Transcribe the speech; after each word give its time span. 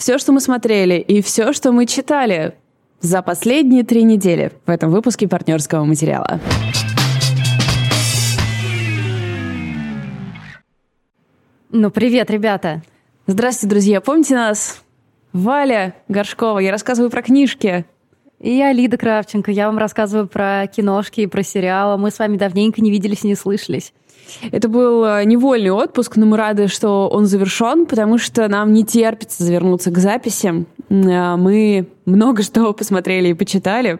Все, 0.00 0.16
что 0.16 0.32
мы 0.32 0.40
смотрели 0.40 0.94
и 0.94 1.20
все, 1.20 1.52
что 1.52 1.72
мы 1.72 1.84
читали 1.84 2.54
за 3.02 3.20
последние 3.20 3.84
три 3.84 4.02
недели 4.02 4.50
в 4.64 4.70
этом 4.70 4.90
выпуске 4.90 5.28
партнерского 5.28 5.84
материала. 5.84 6.40
Ну, 11.70 11.90
привет, 11.90 12.30
ребята. 12.30 12.82
Здравствуйте, 13.26 13.68
друзья. 13.68 14.00
Помните 14.00 14.36
нас? 14.36 14.82
Валя 15.34 15.94
Горшкова. 16.08 16.60
Я 16.60 16.70
рассказываю 16.70 17.10
про 17.10 17.20
книжки. 17.20 17.84
И 18.38 18.56
я 18.56 18.72
Лида 18.72 18.96
Кравченко. 18.96 19.50
Я 19.50 19.66
вам 19.66 19.76
рассказываю 19.76 20.26
про 20.26 20.66
киношки 20.66 21.20
и 21.20 21.26
про 21.26 21.42
сериалы. 21.42 21.98
Мы 21.98 22.10
с 22.10 22.18
вами 22.18 22.38
давненько 22.38 22.80
не 22.80 22.90
виделись 22.90 23.24
и 23.24 23.26
не 23.26 23.34
слышались. 23.34 23.92
Это 24.52 24.68
был 24.68 25.04
э, 25.04 25.24
невольный 25.24 25.70
отпуск, 25.70 26.16
но 26.16 26.26
мы 26.26 26.36
рады, 26.36 26.68
что 26.68 27.08
он 27.08 27.26
завершен, 27.26 27.86
потому 27.86 28.18
что 28.18 28.48
нам 28.48 28.72
не 28.72 28.84
терпится 28.84 29.42
завернуться 29.42 29.90
к 29.90 29.98
записям. 29.98 30.66
Э, 30.88 31.36
мы 31.36 31.88
много 32.06 32.42
что 32.42 32.72
посмотрели 32.74 33.28
и 33.28 33.34
почитали. 33.34 33.98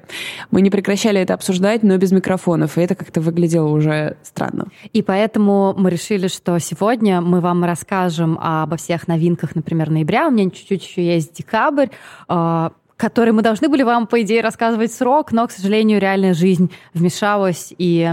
Мы 0.51 0.61
не 0.61 0.71
прекращали 0.71 1.21
это 1.21 1.35
обсуждать, 1.35 1.83
но 1.83 1.97
без 1.97 2.13
микрофонов, 2.13 2.79
и 2.79 2.83
это 2.83 2.95
как-то 2.95 3.21
выглядело 3.21 3.69
уже 3.69 4.17
странно. 4.23 4.69
И 4.93 5.03
поэтому 5.03 5.75
мы 5.77 5.91
решили, 5.91 6.29
что 6.29 6.59
сегодня 6.59 7.21
мы 7.21 7.41
вам 7.41 7.65
расскажем 7.65 8.39
обо 8.41 8.77
всех 8.77 9.09
новинках, 9.09 9.55
например, 9.55 9.91
ноября. 9.91 10.29
У 10.29 10.31
меня 10.31 10.51
чуть-чуть 10.51 10.85
еще 10.85 11.05
есть 11.05 11.35
декабрь 11.35 11.89
э, 12.29 12.71
который 13.01 13.33
мы 13.33 13.41
должны 13.41 13.71
были 13.71 13.83
вам, 13.83 14.07
по 14.07 14.21
идее, 14.21 14.43
рассказывать 14.43 14.93
срок, 14.93 15.33
но, 15.33 15.47
к 15.49 15.53
сожалению, 15.53 16.01
реальная 16.01 16.35
жизнь 16.35 16.71
вмешалась 16.93 17.73
и 17.79 18.13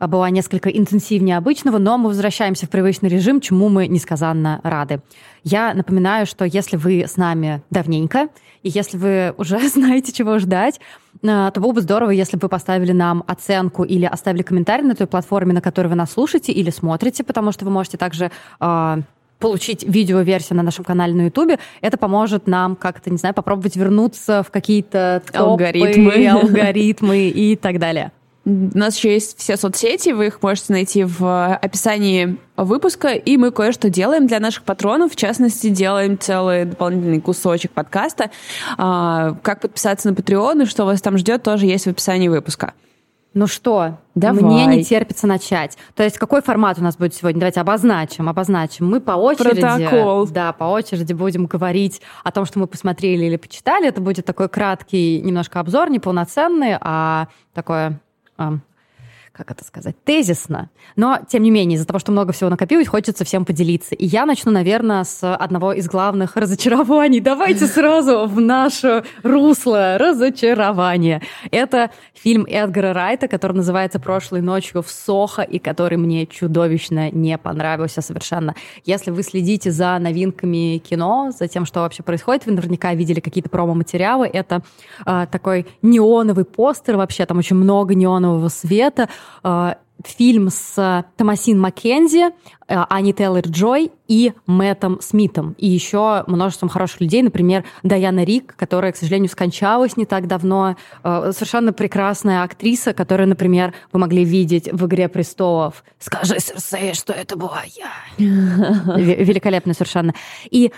была 0.00 0.30
несколько 0.30 0.68
интенсивнее 0.68 1.36
обычного, 1.36 1.78
но 1.78 1.98
мы 1.98 2.08
возвращаемся 2.08 2.66
в 2.66 2.70
привычный 2.70 3.08
режим, 3.08 3.40
чему 3.40 3.68
мы 3.68 3.86
несказанно 3.86 4.60
рады. 4.62 5.00
Я 5.44 5.74
напоминаю, 5.74 6.26
что 6.26 6.44
если 6.44 6.76
вы 6.76 7.04
с 7.06 7.16
нами 7.16 7.62
давненько, 7.70 8.28
и 8.62 8.68
если 8.68 8.96
вы 8.96 9.34
уже 9.38 9.68
знаете, 9.68 10.12
чего 10.12 10.38
ждать, 10.38 10.80
э, 11.22 11.50
то 11.54 11.60
было 11.60 11.72
бы 11.72 11.80
здорово, 11.80 12.10
если 12.10 12.36
бы 12.36 12.42
вы 12.42 12.48
поставили 12.48 12.92
нам 12.92 13.24
оценку 13.26 13.84
или 13.84 14.04
оставили 14.04 14.42
комментарий 14.42 14.84
на 14.84 14.94
той 14.94 15.06
платформе, 15.06 15.52
на 15.52 15.60
которой 15.60 15.88
вы 15.88 15.94
нас 15.94 16.12
слушаете 16.12 16.52
или 16.52 16.70
смотрите, 16.70 17.24
потому 17.24 17.52
что 17.52 17.64
вы 17.64 17.70
можете 17.70 17.96
также 17.96 18.30
э, 18.60 18.96
получить 19.38 19.84
видеоверсию 19.84 20.56
на 20.56 20.62
нашем 20.62 20.84
канале 20.84 21.14
на 21.14 21.22
Ютубе, 21.26 21.58
это 21.80 21.96
поможет 21.96 22.46
нам 22.46 22.76
как-то, 22.76 23.10
не 23.10 23.18
знаю, 23.18 23.34
попробовать 23.34 23.76
вернуться 23.76 24.42
в 24.42 24.50
какие-то 24.50 25.22
алгоритмы, 25.32 26.26
алгоритмы 26.28 27.28
и 27.28 27.56
так 27.56 27.78
далее. 27.78 28.12
У 28.46 28.78
нас 28.78 28.96
еще 28.96 29.12
есть 29.12 29.36
все 29.40 29.56
соцсети, 29.56 30.10
вы 30.10 30.28
их 30.28 30.40
можете 30.40 30.72
найти 30.72 31.02
в 31.02 31.56
описании 31.56 32.36
выпуска, 32.56 33.08
и 33.08 33.36
мы 33.36 33.50
кое-что 33.50 33.90
делаем 33.90 34.28
для 34.28 34.38
наших 34.38 34.62
патронов. 34.62 35.12
В 35.12 35.16
частности, 35.16 35.68
делаем 35.68 36.16
целый 36.16 36.64
дополнительный 36.64 37.20
кусочек 37.20 37.72
подкаста. 37.72 38.30
А, 38.78 39.34
как 39.42 39.62
подписаться 39.62 40.08
на 40.08 40.14
Patreon 40.14 40.62
и 40.62 40.66
что 40.66 40.84
вас 40.84 41.02
там 41.02 41.18
ждет, 41.18 41.42
тоже 41.42 41.66
есть 41.66 41.86
в 41.86 41.90
описании 41.90 42.28
выпуска. 42.28 42.74
Ну 43.34 43.48
что, 43.48 43.98
Давай. 44.14 44.42
мне 44.42 44.66
не 44.66 44.84
терпится 44.84 45.26
начать. 45.26 45.76
То 45.96 46.04
есть 46.04 46.16
какой 46.16 46.40
формат 46.40 46.78
у 46.78 46.84
нас 46.84 46.96
будет 46.96 47.14
сегодня? 47.14 47.40
Давайте 47.40 47.60
обозначим, 47.60 48.28
обозначим. 48.28 48.88
Мы 48.88 49.00
по 49.00 49.12
очереди, 49.12 49.60
Протокол. 49.60 50.26
да, 50.28 50.52
по 50.52 50.64
очереди 50.64 51.12
будем 51.12 51.46
говорить 51.46 52.00
о 52.22 52.30
том, 52.30 52.46
что 52.46 52.60
мы 52.60 52.68
посмотрели 52.68 53.24
или 53.24 53.36
почитали. 53.36 53.88
Это 53.88 54.00
будет 54.00 54.24
такой 54.24 54.48
краткий 54.48 55.20
немножко 55.20 55.58
обзор, 55.58 55.90
не 55.90 55.98
полноценный, 55.98 56.78
а 56.80 57.26
такое 57.52 58.00
um, 58.38 58.62
как 59.36 59.50
это 59.50 59.64
сказать, 59.64 59.94
тезисно. 60.04 60.70
Но, 60.96 61.18
тем 61.28 61.42
не 61.42 61.50
менее, 61.50 61.76
из-за 61.76 61.86
того, 61.86 61.98
что 61.98 62.10
много 62.10 62.32
всего 62.32 62.48
накопилось, 62.48 62.88
хочется 62.88 63.24
всем 63.24 63.44
поделиться. 63.44 63.94
И 63.94 64.06
я 64.06 64.24
начну, 64.24 64.50
наверное, 64.50 65.04
с 65.04 65.34
одного 65.34 65.74
из 65.74 65.86
главных 65.86 66.36
разочарований. 66.36 67.20
Давайте 67.20 67.66
сразу 67.66 68.26
в 68.26 68.40
наше 68.40 69.04
русло 69.22 69.98
разочарования. 69.98 71.20
Это 71.50 71.90
фильм 72.14 72.46
Эдгара 72.48 72.94
Райта, 72.94 73.28
который 73.28 73.52
называется 73.52 74.00
«Прошлой 74.00 74.40
ночью 74.40 74.82
в 74.82 74.90
Сохо», 74.90 75.42
и 75.42 75.58
который 75.58 75.98
мне 75.98 76.26
чудовищно 76.26 77.10
не 77.10 77.36
понравился 77.36 78.00
совершенно. 78.00 78.54
Если 78.84 79.10
вы 79.10 79.22
следите 79.22 79.70
за 79.70 79.98
новинками 79.98 80.78
кино, 80.78 81.30
за 81.38 81.46
тем, 81.46 81.66
что 81.66 81.80
вообще 81.80 82.02
происходит, 82.02 82.46
вы 82.46 82.52
наверняка 82.52 82.94
видели 82.94 83.20
какие-то 83.20 83.50
промо-материалы. 83.50 84.26
Это 84.26 84.62
э, 85.04 85.26
такой 85.30 85.66
неоновый 85.82 86.46
постер, 86.46 86.96
вообще 86.96 87.26
там 87.26 87.38
очень 87.38 87.56
много 87.56 87.94
неонового 87.94 88.48
света, 88.48 89.10
фильм 90.04 90.50
с 90.50 91.04
Томасин 91.16 91.58
Маккензи, 91.58 92.26
э, 92.26 92.30
Ани 92.68 93.12
Тейлор-Джой 93.12 93.90
и 94.08 94.32
Мэттом 94.46 95.00
Смитом. 95.00 95.54
И 95.58 95.66
еще 95.66 96.24
множеством 96.26 96.68
хороших 96.68 97.00
людей, 97.00 97.22
например, 97.22 97.64
Даяна 97.82 98.24
Рик, 98.24 98.54
которая, 98.56 98.92
к 98.92 98.96
сожалению, 98.96 99.30
скончалась 99.30 99.96
не 99.96 100.06
так 100.06 100.26
давно. 100.26 100.76
Э, 101.02 101.30
совершенно 101.32 101.72
прекрасная 101.72 102.42
актриса, 102.42 102.92
которую, 102.92 103.28
например, 103.28 103.74
вы 103.92 104.00
могли 104.00 104.24
видеть 104.24 104.68
в 104.70 104.86
«Игре 104.86 105.08
престолов». 105.08 105.84
«Скажи, 105.98 106.38
Серсея, 106.38 106.94
что 106.94 107.12
это 107.12 107.36
была 107.36 107.62
я». 107.64 107.90
Великолепно 108.18 109.72
совершенно. 109.72 110.14
И 110.50 110.72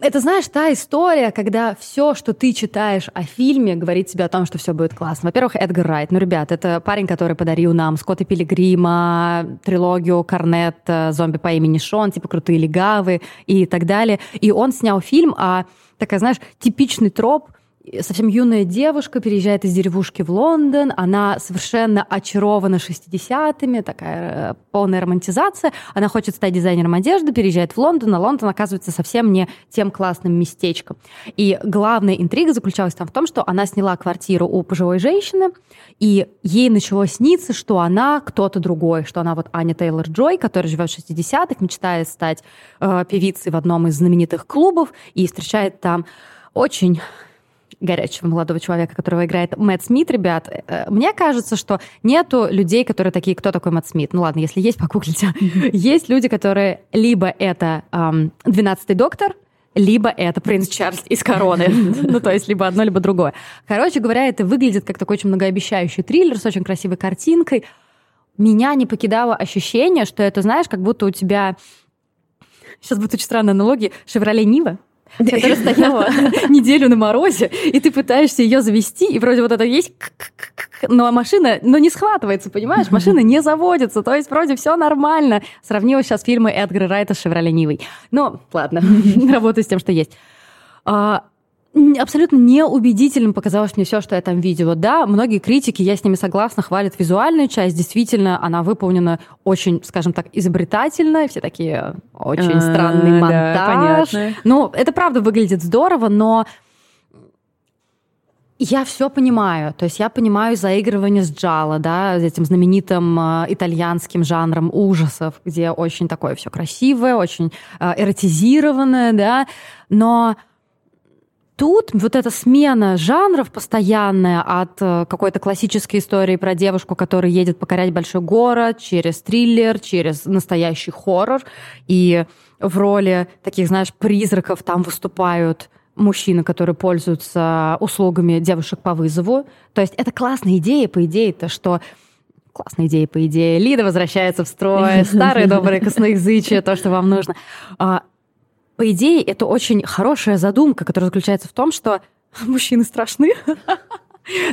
это, 0.00 0.20
знаешь, 0.20 0.46
та 0.48 0.72
история, 0.72 1.30
когда 1.30 1.74
все, 1.74 2.14
что 2.14 2.32
ты 2.32 2.52
читаешь 2.52 3.08
о 3.14 3.22
фильме, 3.22 3.74
говорит 3.74 4.06
тебе 4.06 4.24
о 4.24 4.28
том, 4.28 4.46
что 4.46 4.58
все 4.58 4.72
будет 4.72 4.94
классно. 4.94 5.28
Во-первых, 5.28 5.56
Эдгар 5.56 5.86
Райт. 5.86 6.12
Ну, 6.12 6.18
ребят, 6.18 6.52
это 6.52 6.80
парень, 6.80 7.06
который 7.06 7.36
подарил 7.36 7.74
нам 7.74 7.96
Скотта 7.96 8.24
Пилигрима, 8.24 9.58
трилогию 9.64 10.24
Корнет, 10.24 10.76
зомби 11.10 11.38
по 11.38 11.52
имени 11.52 11.78
Шон, 11.78 12.12
типа 12.12 12.28
«Крутые 12.28 12.58
легавы» 12.58 13.20
и 13.46 13.66
так 13.66 13.86
далее. 13.86 14.20
И 14.40 14.50
он 14.50 14.72
снял 14.72 15.00
фильм 15.00 15.34
о, 15.36 15.64
такая, 15.98 16.18
знаешь, 16.18 16.38
типичный 16.58 17.10
троп– 17.10 17.50
совсем 18.00 18.28
юная 18.28 18.64
девушка 18.64 19.20
переезжает 19.20 19.64
из 19.64 19.72
деревушки 19.72 20.22
в 20.22 20.30
Лондон, 20.30 20.92
она 20.96 21.38
совершенно 21.38 22.02
очарована 22.02 22.76
60-ми, 22.76 23.82
такая 23.82 24.52
э, 24.52 24.54
полная 24.70 25.00
романтизация, 25.00 25.72
она 25.94 26.08
хочет 26.08 26.34
стать 26.34 26.52
дизайнером 26.52 26.94
одежды, 26.94 27.32
переезжает 27.32 27.72
в 27.72 27.78
Лондон, 27.78 28.14
а 28.14 28.18
Лондон 28.18 28.48
оказывается 28.48 28.90
совсем 28.90 29.32
не 29.32 29.48
тем 29.70 29.90
классным 29.90 30.32
местечком. 30.34 30.96
И 31.36 31.58
главная 31.62 32.14
интрига 32.14 32.52
заключалась 32.52 32.94
там 32.94 33.06
в 33.06 33.12
том, 33.12 33.26
что 33.26 33.44
она 33.46 33.66
сняла 33.66 33.96
квартиру 33.96 34.46
у 34.46 34.62
пожилой 34.62 34.98
женщины, 34.98 35.50
и 35.98 36.26
ей 36.42 36.70
начало 36.70 37.06
сниться, 37.06 37.52
что 37.52 37.78
она 37.78 38.20
кто-то 38.20 38.60
другой, 38.60 39.04
что 39.04 39.20
она 39.20 39.34
вот 39.34 39.48
Аня 39.52 39.74
Тейлор-Джой, 39.74 40.38
которая 40.38 40.70
живет 40.70 40.90
в 40.90 40.98
60-х, 40.98 41.56
мечтает 41.60 42.08
стать 42.08 42.42
э, 42.80 43.04
певицей 43.08 43.52
в 43.52 43.56
одном 43.56 43.86
из 43.86 43.96
знаменитых 43.96 44.46
клубов 44.46 44.92
и 45.14 45.26
встречает 45.26 45.80
там 45.80 46.06
очень 46.54 47.00
горячего 47.80 48.28
молодого 48.28 48.60
человека, 48.60 48.94
которого 48.94 49.24
играет 49.24 49.56
Мэтт 49.56 49.84
Смит, 49.84 50.10
ребят, 50.10 50.48
э, 50.48 50.90
мне 50.90 51.12
кажется, 51.12 51.56
что 51.56 51.80
нету 52.02 52.46
людей, 52.50 52.84
которые 52.84 53.12
такие, 53.12 53.36
кто 53.36 53.52
такой 53.52 53.72
Мэтт 53.72 53.88
Смит? 53.88 54.12
Ну 54.12 54.22
ладно, 54.22 54.40
если 54.40 54.60
есть, 54.60 54.78
погуглите. 54.78 55.32
Есть 55.72 56.08
люди, 56.08 56.28
которые 56.28 56.80
либо 56.92 57.28
это 57.38 57.82
двенадцатый 58.44 58.96
доктор, 58.96 59.34
либо 59.74 60.08
это 60.08 60.40
принц 60.40 60.68
Чарльз 60.68 61.04
из 61.08 61.22
короны. 61.22 61.68
ну, 62.02 62.20
то 62.20 62.30
есть 62.32 62.48
либо 62.48 62.66
одно, 62.66 62.82
либо 62.82 63.00
другое. 63.00 63.34
Короче 63.66 64.00
говоря, 64.00 64.26
это 64.26 64.44
выглядит 64.44 64.84
как 64.84 64.98
такой 64.98 65.14
очень 65.14 65.28
многообещающий 65.28 66.02
триллер 66.02 66.38
с 66.38 66.46
очень 66.46 66.64
красивой 66.64 66.96
картинкой. 66.96 67.64
Меня 68.36 68.74
не 68.74 68.86
покидало 68.86 69.34
ощущение, 69.34 70.04
что 70.04 70.22
это, 70.22 70.42
знаешь, 70.42 70.68
как 70.68 70.82
будто 70.82 71.06
у 71.06 71.10
тебя... 71.10 71.56
Сейчас 72.80 72.98
будет 72.98 73.14
очень 73.14 73.24
странная 73.24 73.54
аналогия. 73.54 73.92
«Шевроле 74.06 74.44
Нива», 74.44 74.78
которая 75.16 75.56
стояла 75.56 76.08
неделю 76.48 76.88
на 76.88 76.96
морозе, 76.96 77.46
и 77.46 77.80
ты 77.80 77.90
пытаешься 77.90 78.42
ее 78.42 78.60
завести, 78.60 79.06
и 79.06 79.18
вроде 79.18 79.42
вот 79.42 79.52
это 79.52 79.64
есть, 79.64 79.92
но 80.86 81.10
машина, 81.12 81.58
но 81.62 81.78
не 81.78 81.90
схватывается, 81.90 82.50
понимаешь? 82.50 82.90
Машина 82.90 83.20
не 83.20 83.42
заводится, 83.42 84.02
то 84.02 84.14
есть 84.14 84.30
вроде 84.30 84.56
все 84.56 84.76
нормально. 84.76 85.42
Сравнила 85.62 86.02
сейчас 86.02 86.22
фильмы 86.22 86.50
Эдгара 86.50 86.88
Райта 86.88 87.14
с 87.14 87.20
«Шевроле 87.20 87.52
Нивой». 87.52 87.80
Ну, 88.10 88.40
ладно, 88.52 88.82
работаю 89.32 89.64
с 89.64 89.66
тем, 89.66 89.78
что 89.78 89.92
есть. 89.92 90.16
Абсолютно 91.74 92.36
неубедительным 92.36 93.34
показалось 93.34 93.76
мне 93.76 93.84
все, 93.84 94.00
что 94.00 94.14
я 94.14 94.22
там 94.22 94.40
видела. 94.40 94.74
Да, 94.74 95.06
многие 95.06 95.38
критики, 95.38 95.82
я 95.82 95.96
с 95.96 96.02
ними 96.02 96.14
согласна, 96.14 96.62
хвалят 96.62 96.98
визуальную 96.98 97.48
часть. 97.48 97.76
Действительно, 97.76 98.42
она 98.42 98.62
выполнена 98.62 99.20
очень, 99.44 99.82
скажем 99.84 100.12
так, 100.12 100.26
изобретательно. 100.32 101.28
Все 101.28 101.40
такие 101.40 101.94
очень 102.14 102.52
а, 102.52 102.60
странный 102.60 103.20
монтаж. 103.20 104.10
Да, 104.10 104.30
ну, 104.44 104.70
это 104.72 104.92
правда 104.92 105.20
выглядит 105.20 105.62
здорово, 105.62 106.08
но 106.08 106.46
я 108.58 108.84
все 108.84 109.08
понимаю. 109.08 109.72
То 109.74 109.84
есть 109.84 109.98
я 109.98 110.08
понимаю 110.08 110.56
заигрывание 110.56 111.22
с 111.22 111.32
джало, 111.32 111.78
да, 111.78 112.16
этим 112.16 112.44
знаменитым 112.44 113.18
э, 113.18 113.46
итальянским 113.50 114.24
жанром 114.24 114.70
ужасов, 114.72 115.40
где 115.44 115.70
очень 115.70 116.08
такое 116.08 116.34
все 116.34 116.50
красивое, 116.50 117.14
очень 117.14 117.52
э, 117.78 117.94
эротизированное, 117.96 119.12
да, 119.12 119.46
но 119.88 120.36
Тут 121.58 121.90
вот 121.92 122.14
эта 122.14 122.30
смена 122.30 122.96
жанров 122.96 123.50
постоянная 123.50 124.42
от 124.42 124.80
э, 124.80 125.06
какой-то 125.08 125.40
классической 125.40 125.98
истории 125.98 126.36
про 126.36 126.54
девушку, 126.54 126.94
которая 126.94 127.32
едет 127.32 127.58
покорять 127.58 127.92
большой 127.92 128.20
город, 128.20 128.78
через 128.78 129.20
триллер, 129.22 129.80
через 129.80 130.24
настоящий 130.24 130.92
хоррор. 130.92 131.42
И 131.88 132.24
в 132.60 132.78
роли 132.78 133.26
таких, 133.42 133.66
знаешь, 133.66 133.92
призраков 133.92 134.62
там 134.62 134.82
выступают 134.82 135.68
мужчины, 135.96 136.44
которые 136.44 136.76
пользуются 136.76 137.76
услугами 137.80 138.38
девушек 138.38 138.78
по 138.78 138.94
вызову. 138.94 139.48
То 139.72 139.80
есть 139.80 139.94
это 139.96 140.12
классная 140.12 140.58
идея, 140.58 140.86
по 140.86 141.04
идее-то, 141.04 141.48
что 141.48 141.80
классная 142.52 142.86
идея, 142.86 143.08
по 143.08 143.26
идее. 143.26 143.58
Лида 143.58 143.82
возвращается 143.82 144.44
в 144.44 144.48
строй, 144.48 145.04
старые 145.04 145.48
добрые 145.48 145.80
косноязычие, 145.80 146.62
то, 146.62 146.76
что 146.76 146.90
вам 146.90 147.08
нужно. 147.08 147.34
По 148.78 148.88
идее, 148.92 149.22
это 149.22 149.44
очень 149.44 149.84
хорошая 149.84 150.38
задумка, 150.38 150.84
которая 150.84 151.08
заключается 151.08 151.48
в 151.48 151.52
том, 151.52 151.72
что 151.72 152.00
мужчины 152.42 152.84
страшны. 152.84 153.34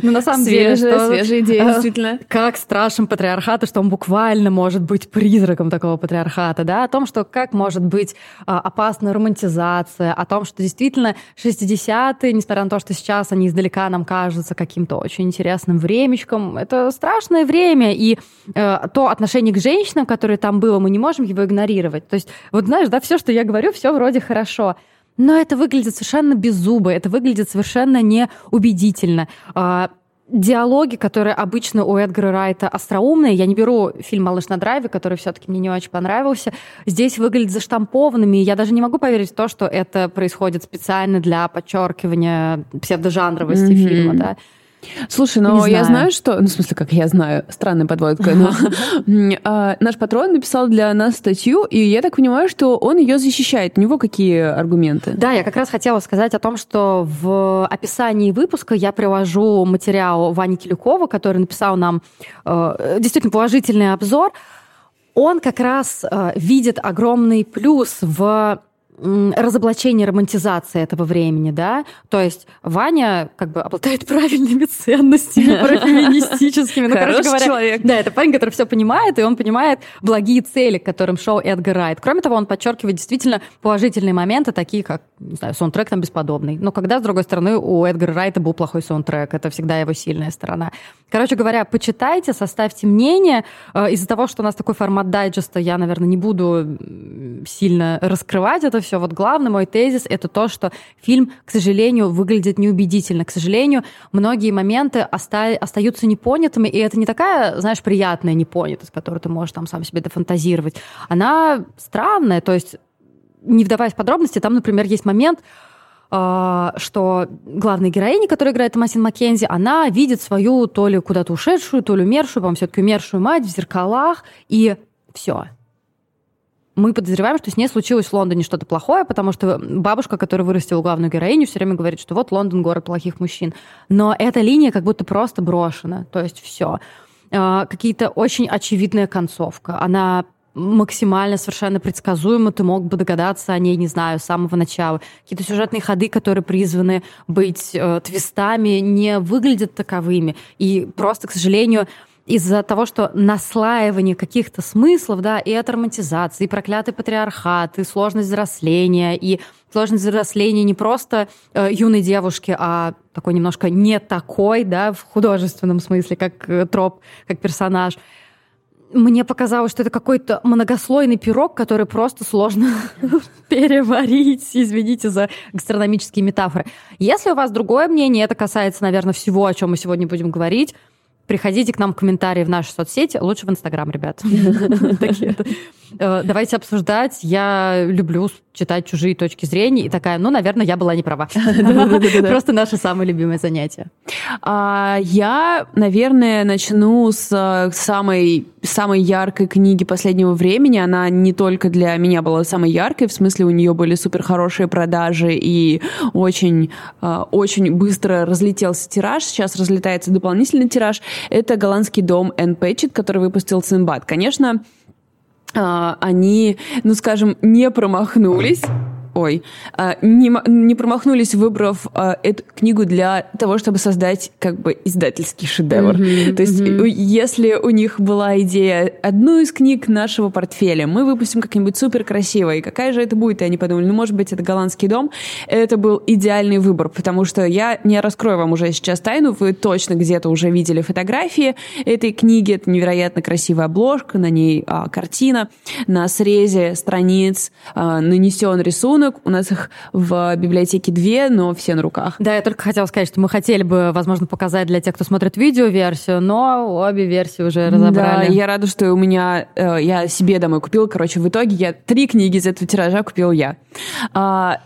Ну, 0.01 0.11
на 0.11 0.21
самом 0.21 0.43
свежая, 0.43 0.75
деле, 0.75 0.91
что, 0.91 1.07
свежая 1.07 1.39
идея, 1.41 1.63
э, 1.63 1.65
действительно. 1.73 2.19
Как 2.27 2.57
страшен 2.57 3.07
патриархат, 3.07 3.63
и 3.63 3.67
что 3.67 3.79
он 3.79 3.89
буквально 3.89 4.49
может 4.49 4.81
быть 4.81 5.09
призраком 5.09 5.69
такого 5.69 5.97
патриархата, 5.97 6.63
да, 6.63 6.83
о 6.83 6.87
том, 6.87 7.05
что 7.05 7.23
как 7.23 7.53
может 7.53 7.83
быть 7.83 8.15
а, 8.45 8.59
опасна 8.59 9.13
романтизация, 9.13 10.13
о 10.13 10.25
том, 10.25 10.45
что 10.45 10.61
действительно 10.61 11.15
60-е, 11.41 12.33
несмотря 12.33 12.63
на 12.63 12.69
то, 12.69 12.79
что 12.79 12.93
сейчас 12.93 13.31
они 13.31 13.47
издалека 13.47 13.89
нам 13.89 14.05
кажутся 14.05 14.55
каким-то 14.55 14.97
очень 14.97 15.25
интересным 15.25 15.77
времечком, 15.77 16.57
это 16.57 16.91
страшное 16.91 17.45
время, 17.45 17.93
и 17.93 18.17
э, 18.53 18.77
то 18.93 19.09
отношение 19.09 19.53
к 19.53 19.57
женщинам, 19.57 20.05
которое 20.05 20.37
там 20.37 20.59
было, 20.59 20.79
мы 20.79 20.89
не 20.89 20.99
можем 20.99 21.25
его 21.25 21.43
игнорировать. 21.45 22.07
То 22.07 22.15
есть, 22.15 22.29
вот 22.51 22.65
знаешь, 22.65 22.89
да, 22.89 22.99
все, 22.99 23.17
что 23.17 23.31
я 23.31 23.43
говорю, 23.43 23.71
все 23.73 23.93
вроде 23.93 24.19
хорошо. 24.19 24.75
Но 25.17 25.35
это 25.37 25.55
выглядит 25.55 25.95
совершенно 25.95 26.33
беззубо, 26.35 26.91
это 26.91 27.09
выглядит 27.09 27.49
совершенно 27.49 28.01
неубедительно. 28.01 29.27
А, 29.53 29.89
диалоги, 30.27 30.95
которые 30.95 31.33
обычно 31.33 31.85
у 31.85 31.97
Эдгара 31.97 32.31
Райта 32.31 32.67
остроумные, 32.67 33.33
я 33.33 33.45
не 33.45 33.55
беру 33.55 33.91
фильм 33.99 34.23
«Малыш 34.23 34.49
на 34.49 34.57
драйве», 34.57 34.89
который 34.89 35.17
все-таки 35.17 35.49
мне 35.49 35.59
не 35.59 35.69
очень 35.69 35.89
понравился, 35.89 36.51
здесь 36.85 37.17
выглядят 37.17 37.51
заштампованными, 37.51 38.37
и 38.37 38.41
я 38.41 38.55
даже 38.55 38.73
не 38.73 38.81
могу 38.81 38.97
поверить 38.97 39.31
в 39.31 39.35
то, 39.35 39.47
что 39.47 39.65
это 39.65 40.09
происходит 40.09 40.63
специально 40.63 41.19
для 41.19 41.47
подчеркивания 41.47 42.63
псевдожанровости 42.81 43.71
mm-hmm. 43.71 43.87
фильма, 43.87 44.13
да. 44.15 44.37
Слушай, 45.09 45.39
но 45.39 45.57
знаю. 45.57 45.71
я 45.71 45.83
знаю, 45.83 46.11
что... 46.11 46.39
Ну, 46.39 46.47
в 46.47 46.49
смысле, 46.49 46.75
как 46.75 46.91
я 46.93 47.07
знаю, 47.07 47.45
странная 47.49 47.85
подводка, 47.85 48.31
но 48.35 48.51
а, 49.43 49.77
наш 49.79 49.97
патрон 49.97 50.33
написал 50.33 50.67
для 50.67 50.93
нас 50.93 51.15
статью, 51.15 51.65
и 51.65 51.79
я 51.79 52.01
так 52.01 52.15
понимаю, 52.15 52.49
что 52.49 52.77
он 52.77 52.97
ее 52.97 53.17
защищает. 53.17 53.77
У 53.77 53.81
него 53.81 53.97
какие 53.97 54.39
аргументы? 54.39 55.13
Да, 55.15 55.31
я 55.31 55.43
как 55.43 55.55
раз 55.55 55.69
хотела 55.69 55.99
сказать 55.99 56.33
о 56.33 56.39
том, 56.39 56.57
что 56.57 57.07
в 57.07 57.67
описании 57.67 58.31
выпуска 58.31 58.75
я 58.75 58.91
привожу 58.91 59.65
материал 59.65 60.33
Вани 60.33 60.57
Килюкова, 60.57 61.07
который 61.07 61.37
написал 61.37 61.77
нам 61.77 62.01
э, 62.45 62.97
действительно 62.99 63.31
положительный 63.31 63.93
обзор. 63.93 64.33
Он 65.13 65.39
как 65.39 65.59
раз 65.59 66.03
э, 66.03 66.31
видит 66.35 66.79
огромный 66.81 67.45
плюс 67.45 67.97
в 68.01 68.59
разоблачение 68.97 70.07
романтизации 70.07 70.81
этого 70.81 71.03
времени, 71.03 71.51
да, 71.51 71.85
то 72.09 72.21
есть 72.21 72.47
Ваня 72.63 73.29
как 73.35 73.51
бы 73.51 73.61
обладает 73.61 74.05
правильными 74.07 74.65
ценностями 74.65 75.61
профеминистическими. 75.61 76.87
Ну, 76.87 76.95
короче 76.95 77.23
говоря, 77.23 77.45
человек. 77.45 77.81
Да, 77.83 77.95
это 77.95 78.11
парень, 78.11 78.31
который 78.31 78.51
все 78.51 78.65
понимает, 78.65 79.19
и 79.19 79.23
он 79.23 79.35
понимает 79.35 79.79
благие 80.01 80.41
цели, 80.41 80.77
к 80.77 80.85
которым 80.85 81.17
шел 81.17 81.39
Эдгар 81.39 81.75
Райт. 81.75 81.99
Кроме 82.01 82.21
того, 82.21 82.35
он 82.35 82.45
подчеркивает 82.45 82.95
действительно 82.95 83.41
положительные 83.61 84.13
моменты, 84.13 84.51
такие 84.51 84.83
как, 84.83 85.01
не 85.19 85.35
знаю, 85.35 85.53
саундтрек 85.53 85.89
там 85.89 85.99
бесподобный. 85.99 86.57
Но 86.57 86.71
когда, 86.71 86.99
с 86.99 87.03
другой 87.03 87.23
стороны, 87.23 87.57
у 87.57 87.85
Эдгара 87.85 88.13
Райта 88.13 88.39
был 88.39 88.53
плохой 88.53 88.81
саундтрек, 88.81 89.33
это 89.33 89.49
всегда 89.49 89.79
его 89.79 89.93
сильная 89.93 90.31
сторона. 90.31 90.71
Короче 91.09 91.35
говоря, 91.35 91.65
почитайте, 91.65 92.33
составьте 92.33 92.87
мнение. 92.87 93.43
Э, 93.73 93.91
из-за 93.91 94.07
того, 94.07 94.27
что 94.27 94.41
у 94.41 94.45
нас 94.45 94.55
такой 94.55 94.73
формат 94.73 95.09
дайджеста, 95.09 95.59
я, 95.59 95.77
наверное, 95.77 96.07
не 96.07 96.17
буду 96.17 96.77
сильно 97.45 97.99
раскрывать 98.01 98.63
это 98.63 98.81
все. 98.85 98.99
Вот 98.99 99.13
главный 99.13 99.49
мой 99.49 99.65
тезис— 99.65 100.05
это 100.09 100.27
то, 100.27 100.47
что 100.47 100.71
фильм, 101.01 101.31
к 101.45 101.51
сожалению, 101.51 102.09
выглядит 102.09 102.57
неубедительно. 102.57 103.25
К 103.25 103.31
сожалению, 103.31 103.83
многие 104.11 104.51
моменты 104.51 105.07
оста- 105.11 105.57
остаются 105.59 106.07
непонятыми, 106.07 106.67
и 106.67 106.77
это 106.77 106.97
не 106.97 107.05
такая, 107.05 107.59
знаешь, 107.59 107.81
приятная 107.81 108.33
непонятость, 108.33 108.91
которую 108.91 109.19
ты 109.19 109.29
можешь 109.29 109.53
там 109.53 109.67
сам 109.67 109.83
себе 109.83 110.01
дофантазировать. 110.01 110.75
Она 111.09 111.65
странная, 111.77 112.41
то 112.41 112.53
есть, 112.53 112.77
не 113.41 113.63
вдаваясь 113.63 113.93
в 113.93 113.95
подробности, 113.95 114.39
там, 114.39 114.53
например, 114.53 114.85
есть 114.85 115.05
момент, 115.05 115.39
а, 116.11 116.73
что 116.77 117.27
главная 117.45 117.89
героиня, 117.89 118.27
которая 118.27 118.53
играет 118.53 118.73
Томасин 118.73 119.01
Маккензи, 119.01 119.47
она 119.49 119.89
видит 119.89 120.21
свою 120.21 120.67
то 120.67 120.87
ли 120.87 120.99
куда-то 120.99 121.33
ушедшую, 121.33 121.83
то 121.83 121.95
ли 121.95 122.03
умершую, 122.03 122.41
по-моему, 122.41 122.55
все-таки 122.55 122.81
умершую 122.81 123.21
мать 123.21 123.43
в 123.43 123.49
зеркалах, 123.49 124.23
и 124.47 124.75
все 125.13 125.45
мы 126.75 126.93
подозреваем, 126.93 127.37
что 127.37 127.51
с 127.51 127.57
ней 127.57 127.67
случилось 127.67 128.07
в 128.07 128.13
Лондоне 128.13 128.43
что-то 128.43 128.65
плохое, 128.65 129.05
потому 129.05 129.31
что 129.31 129.59
бабушка, 129.59 130.17
которая 130.17 130.45
вырастила 130.45 130.81
главную 130.81 131.09
героиню, 131.09 131.47
все 131.47 131.59
время 131.59 131.75
говорит, 131.75 131.99
что 131.99 132.15
вот 132.15 132.31
Лондон 132.31 132.61
город 132.61 132.85
плохих 132.85 133.19
мужчин. 133.19 133.53
Но 133.89 134.15
эта 134.17 134.41
линия 134.41 134.71
как 134.71 134.83
будто 134.83 135.05
просто 135.05 135.41
брошена. 135.41 136.05
То 136.11 136.21
есть 136.21 136.41
все. 136.41 136.79
А, 137.31 137.65
какие-то 137.65 138.09
очень 138.09 138.47
очевидная 138.47 139.07
концовка. 139.07 139.79
Она 139.79 140.25
максимально 140.53 141.37
совершенно 141.37 141.79
предсказуемо, 141.79 142.51
ты 142.51 142.63
мог 142.63 142.85
бы 142.85 142.95
догадаться 142.95 143.53
о 143.53 143.59
ней, 143.59 143.75
не 143.75 143.87
знаю, 143.87 144.19
с 144.19 144.23
самого 144.23 144.55
начала. 144.55 145.01
Какие-то 145.23 145.43
сюжетные 145.43 145.81
ходы, 145.81 146.07
которые 146.07 146.43
призваны 146.43 147.03
быть 147.27 147.71
э, 147.73 147.99
твистами, 148.01 148.79
не 148.79 149.19
выглядят 149.19 149.75
таковыми. 149.75 150.35
И 150.57 150.87
просто, 150.95 151.27
к 151.27 151.31
сожалению, 151.31 151.87
из-за 152.25 152.63
того, 152.63 152.85
что 152.85 153.11
наслаивание 153.13 154.15
каких-то 154.15 154.61
смыслов, 154.61 155.21
да, 155.21 155.39
и 155.39 155.53
от 155.53 155.69
романтизации, 155.69 156.45
и 156.45 156.47
проклятый 156.47 156.93
патриархат, 156.93 157.77
и 157.77 157.83
сложность 157.83 158.27
взросления, 158.27 159.15
и 159.15 159.39
сложность 159.71 160.03
взросления 160.03 160.63
не 160.63 160.73
просто 160.73 161.27
э, 161.53 161.69
юной 161.71 162.01
девушки, 162.01 162.55
а 162.57 162.93
такой 163.13 163.35
немножко 163.35 163.69
не 163.69 163.99
такой, 163.99 164.63
да, 164.63 164.91
в 164.91 165.03
художественном 165.03 165.79
смысле, 165.79 166.15
как 166.15 166.49
э, 166.49 166.65
троп, 166.65 167.01
как 167.27 167.39
персонаж. 167.39 167.97
Мне 168.91 169.23
показалось, 169.23 169.71
что 169.71 169.83
это 169.83 169.91
какой-то 169.91 170.39
многослойный 170.43 171.17
пирог, 171.17 171.53
который 171.53 171.85
просто 171.85 172.23
сложно 172.23 172.73
переварить, 173.49 174.49
извините 174.53 175.11
за 175.11 175.29
гастрономические 175.53 176.23
метафоры. 176.23 176.65
Если 176.97 177.29
у 177.29 177.35
вас 177.35 177.51
другое 177.51 177.87
мнение, 177.87 178.25
это 178.25 178.33
касается, 178.33 178.81
наверное, 178.81 179.13
всего, 179.13 179.45
о 179.45 179.53
чем 179.53 179.71
мы 179.71 179.77
сегодня 179.77 180.07
будем 180.07 180.31
говорить, 180.31 180.73
Приходите 181.27 181.73
к 181.73 181.79
нам 181.79 181.93
в 181.93 181.95
комментарии 181.95 182.43
в 182.43 182.49
наши 182.49 182.71
соцсети, 182.71 183.17
лучше 183.17 183.45
в 183.45 183.49
Инстаграм, 183.49 183.89
ребят. 183.89 184.21
Э, 185.99 186.23
давайте 186.23 186.55
обсуждать. 186.55 187.19
Я 187.21 187.85
люблю 187.85 188.27
читать 188.53 188.85
чужие 188.85 189.15
точки 189.15 189.45
зрения 189.45 189.85
и 189.85 189.89
такая, 189.89 190.17
ну, 190.17 190.29
наверное, 190.29 190.65
я 190.65 190.77
была 190.77 190.95
не 190.95 191.03
права. 191.03 191.27
Просто 192.21 192.53
наше 192.53 192.77
самое 192.77 193.07
любимое 193.07 193.37
занятие. 193.37 193.87
А, 194.41 194.97
я, 195.01 195.67
наверное, 195.75 196.43
начну 196.43 197.11
с 197.11 197.29
э, 197.31 197.71
самой, 197.73 198.47
самой 198.61 199.01
яркой 199.01 199.47
книги 199.47 199.83
последнего 199.83 200.33
времени. 200.33 200.77
Она 200.77 201.09
не 201.09 201.33
только 201.33 201.69
для 201.69 201.95
меня 201.97 202.21
была 202.21 202.43
самой 202.43 202.71
яркой, 202.71 203.07
в 203.07 203.13
смысле 203.13 203.45
у 203.45 203.51
нее 203.51 203.73
были 203.73 203.95
супер 203.95 204.23
хорошие 204.23 204.67
продажи 204.67 205.33
и 205.33 205.81
очень, 206.13 206.71
э, 207.01 207.23
очень 207.31 207.71
быстро 207.73 208.25
разлетелся 208.25 208.89
тираж. 208.89 209.23
Сейчас 209.23 209.55
разлетается 209.55 210.11
дополнительный 210.11 210.69
тираж. 210.69 211.01
Это 211.29 211.57
голландский 211.57 212.01
дом 212.01 212.33
Энн 212.37 212.55
Пэтчет, 212.55 212.93
который 212.93 213.19
выпустил 213.19 213.61
Синбад. 213.61 214.05
Конечно, 214.05 214.63
а, 215.53 215.97
они, 216.01 216.57
ну 216.83 216.93
скажем, 216.95 217.37
не 217.41 217.71
промахнулись 217.71 218.63
ой, 219.15 219.43
а, 219.73 219.97
не, 220.01 220.31
не 220.45 220.75
промахнулись, 220.75 221.33
выбрав 221.33 221.87
а, 221.93 222.17
эту 222.21 222.43
книгу 222.43 222.85
для 222.85 223.27
того, 223.39 223.57
чтобы 223.57 223.77
создать 223.77 224.31
как 224.39 224.59
бы 224.59 224.77
издательский 224.83 225.47
шедевр. 225.47 225.95
Mm-hmm, 225.95 226.33
То 226.33 226.41
есть, 226.41 226.61
mm-hmm. 226.61 226.87
если 226.87 227.53
у 227.53 227.69
них 227.69 227.99
была 227.99 228.39
идея 228.41 228.93
одну 229.01 229.39
из 229.39 229.53
книг 229.53 229.87
нашего 229.87 230.29
портфеля, 230.29 230.85
мы 230.85 231.05
выпустим 231.05 231.41
как-нибудь 231.41 231.77
супер 231.77 232.03
красиво, 232.03 232.55
и 232.55 232.61
какая 232.61 232.91
же 232.91 233.01
это 233.01 233.15
будет? 233.15 233.41
И 233.41 233.45
они 233.45 233.57
подумали, 233.57 233.85
ну, 233.85 233.93
может 233.93 234.15
быть, 234.15 234.33
это 234.33 234.43
голландский 234.43 234.89
дом. 234.89 235.11
Это 235.47 235.77
был 235.77 236.03
идеальный 236.05 236.59
выбор, 236.59 236.89
потому 236.89 237.23
что 237.23 237.45
я 237.45 237.79
не 237.85 237.99
раскрою 238.01 238.37
вам 238.37 238.51
уже 238.51 238.71
сейчас 238.73 238.99
тайну, 238.99 239.35
вы 239.39 239.53
точно 239.53 239.93
где-то 239.93 240.29
уже 240.29 240.51
видели 240.51 240.81
фотографии 240.81 241.55
этой 241.85 242.11
книги. 242.11 242.53
Это 242.53 242.69
невероятно 242.69 243.21
красивая 243.21 243.65
обложка, 243.65 244.17
на 244.17 244.29
ней 244.29 244.63
а, 244.67 244.89
картина, 244.89 245.49
на 245.87 246.07
срезе 246.09 246.75
страниц 246.75 247.51
а, 247.73 248.01
нанесен 248.01 248.59
рисунок, 248.59 249.04
рисунок. 249.05 249.21
У 249.23 249.29
нас 249.29 249.51
их 249.51 249.69
в 249.93 250.35
библиотеке 250.35 250.91
две, 250.91 251.29
но 251.29 251.53
все 251.53 251.75
на 251.75 251.81
руках. 251.81 252.15
Да, 252.19 252.35
я 252.35 252.41
только 252.41 252.63
хотела 252.63 252.85
сказать, 252.85 253.07
что 253.07 253.19
мы 253.19 253.29
хотели 253.29 253.63
бы, 253.63 253.91
возможно, 253.93 254.27
показать 254.27 254.67
для 254.67 254.81
тех, 254.81 254.95
кто 254.95 255.03
смотрит 255.03 255.37
видео-версию, 255.37 256.21
но 256.21 256.75
обе 256.75 257.05
версии 257.05 257.43
уже 257.43 257.69
разобрали. 257.69 258.27
Да, 258.27 258.33
я 258.33 258.47
рада, 258.47 258.67
что 258.67 258.91
у 258.91 258.97
меня... 258.97 259.47
Э, 259.55 259.77
я 259.81 260.07
себе 260.07 260.39
домой 260.39 260.61
купила. 260.61 260.87
Короче, 260.87 261.19
в 261.19 261.27
итоге 261.27 261.55
я 261.55 261.73
три 261.73 262.07
книги 262.07 262.37
из 262.37 262.47
этого 262.47 262.67
тиража 262.67 263.03
купил 263.03 263.31
я. 263.31 263.57
А, 264.13 264.61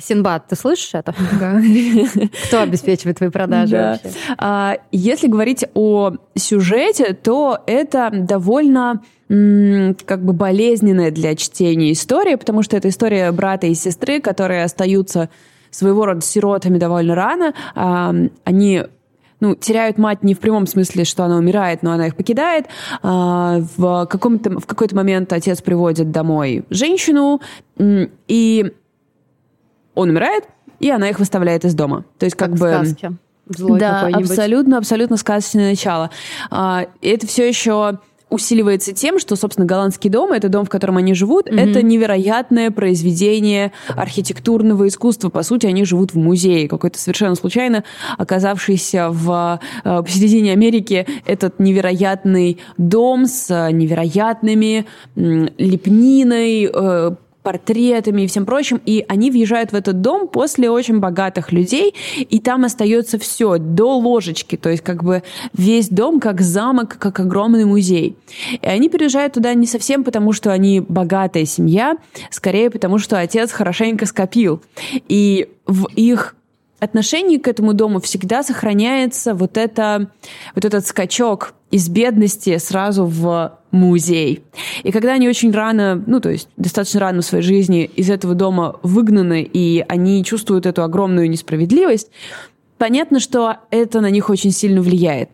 Синбад, 0.00 0.46
ты 0.48 0.56
слышишь 0.56 0.94
это? 0.94 1.14
Да. 1.38 1.60
Кто 2.46 2.62
обеспечивает 2.62 3.18
твои 3.18 3.30
продажи 3.30 3.72
да. 3.72 3.90
вообще? 3.92 4.18
А, 4.38 4.76
если 4.92 5.28
говорить 5.28 5.64
о 5.74 6.12
сюжете, 6.34 7.14
то 7.14 7.58
это 7.66 8.10
довольно 8.12 9.02
как 9.28 10.24
бы 10.24 10.32
болезненная 10.32 11.12
для 11.12 11.36
чтения 11.36 11.92
история, 11.92 12.36
потому 12.36 12.64
что 12.64 12.76
это 12.76 12.88
история 12.88 13.30
брата 13.30 13.68
и 13.68 13.74
сестры, 13.74 14.20
которые 14.20 14.64
остаются 14.64 15.30
своего 15.70 16.04
рода 16.04 16.20
сиротами 16.20 16.78
довольно 16.78 17.14
рано. 17.14 17.54
Они 18.42 18.82
ну, 19.38 19.54
теряют 19.54 19.98
мать 19.98 20.24
не 20.24 20.34
в 20.34 20.40
прямом 20.40 20.66
смысле, 20.66 21.04
что 21.04 21.22
она 21.22 21.36
умирает, 21.36 21.84
но 21.84 21.92
она 21.92 22.08
их 22.08 22.16
покидает. 22.16 22.66
В, 23.02 24.06
каком-то, 24.10 24.58
в 24.58 24.66
какой-то 24.66 24.96
момент 24.96 25.32
отец 25.32 25.62
приводит 25.62 26.10
домой 26.10 26.64
женщину, 26.70 27.40
и 27.78 28.72
он 29.94 30.10
умирает, 30.10 30.44
и 30.78 30.90
она 30.90 31.10
их 31.10 31.18
выставляет 31.18 31.64
из 31.64 31.74
дома. 31.74 32.04
То 32.18 32.24
есть 32.24 32.36
как, 32.36 32.50
как 32.50 32.58
бы... 32.58 32.84
Злой 33.48 33.80
да, 33.80 34.08
абсолютно, 34.12 34.78
абсолютно 34.78 35.16
сказочное 35.16 35.70
начало. 35.70 36.10
Это 36.50 37.26
все 37.26 37.48
еще 37.48 37.98
усиливается 38.30 38.92
тем, 38.92 39.18
что, 39.18 39.36
собственно, 39.36 39.66
голландский 39.66 40.08
дом, 40.08 40.32
это 40.32 40.48
дом, 40.48 40.64
в 40.64 40.68
котором 40.68 40.96
они 40.96 41.14
живут, 41.14 41.48
mm-hmm. 41.48 41.70
это 41.70 41.82
невероятное 41.82 42.70
произведение 42.70 43.72
архитектурного 43.88 44.86
искусства. 44.88 45.28
По 45.28 45.42
сути, 45.42 45.66
они 45.66 45.84
живут 45.84 46.14
в 46.14 46.18
музее, 46.18 46.68
какой-то 46.68 46.98
совершенно 46.98 47.34
случайно 47.34 47.84
оказавшийся 48.16 49.08
в 49.10 49.60
э, 49.84 50.02
посередине 50.02 50.52
Америки 50.52 51.06
этот 51.26 51.58
невероятный 51.58 52.60
дом 52.78 53.26
с 53.26 53.70
невероятными 53.72 54.86
э, 55.16 55.48
лепниной, 55.58 56.70
э, 56.72 57.10
портретами 57.42 58.22
и 58.22 58.26
всем 58.26 58.44
прочим, 58.44 58.80
и 58.84 59.04
они 59.08 59.30
въезжают 59.30 59.72
в 59.72 59.74
этот 59.74 60.00
дом 60.00 60.28
после 60.28 60.70
очень 60.70 60.98
богатых 60.98 61.52
людей, 61.52 61.94
и 62.18 62.38
там 62.38 62.64
остается 62.64 63.18
все 63.18 63.58
до 63.58 63.96
ложечки, 63.96 64.56
то 64.56 64.68
есть 64.68 64.82
как 64.82 65.02
бы 65.02 65.22
весь 65.52 65.88
дом 65.88 66.20
как 66.20 66.40
замок, 66.40 66.98
как 66.98 67.20
огромный 67.20 67.64
музей. 67.64 68.16
И 68.60 68.66
они 68.66 68.88
переезжают 68.88 69.34
туда 69.34 69.54
не 69.54 69.66
совсем 69.66 70.04
потому, 70.04 70.32
что 70.32 70.52
они 70.52 70.80
богатая 70.80 71.44
семья, 71.44 71.96
скорее 72.30 72.70
потому, 72.70 72.98
что 72.98 73.18
отец 73.18 73.52
хорошенько 73.52 74.06
скопил. 74.06 74.62
И 75.08 75.48
в 75.66 75.86
их 75.96 76.34
отношении 76.80 77.36
к 77.36 77.46
этому 77.46 77.74
дому 77.74 78.00
всегда 78.00 78.42
сохраняется 78.42 79.34
вот, 79.34 79.56
это, 79.56 80.10
вот 80.54 80.64
этот 80.64 80.86
скачок 80.86 81.54
из 81.70 81.88
бедности 81.88 82.58
сразу 82.58 83.04
в 83.04 83.58
музей. 83.70 84.42
И 84.82 84.90
когда 84.90 85.12
они 85.12 85.28
очень 85.28 85.52
рано, 85.52 86.02
ну, 86.06 86.20
то 86.20 86.30
есть 86.30 86.48
достаточно 86.56 87.00
рано 87.00 87.22
в 87.22 87.24
своей 87.24 87.44
жизни 87.44 87.84
из 87.84 88.10
этого 88.10 88.34
дома 88.34 88.78
выгнаны, 88.82 89.42
и 89.42 89.84
они 89.88 90.24
чувствуют 90.24 90.66
эту 90.66 90.82
огромную 90.82 91.30
несправедливость, 91.30 92.10
понятно, 92.78 93.20
что 93.20 93.58
это 93.70 94.00
на 94.00 94.10
них 94.10 94.30
очень 94.30 94.50
сильно 94.50 94.80
влияет. 94.80 95.30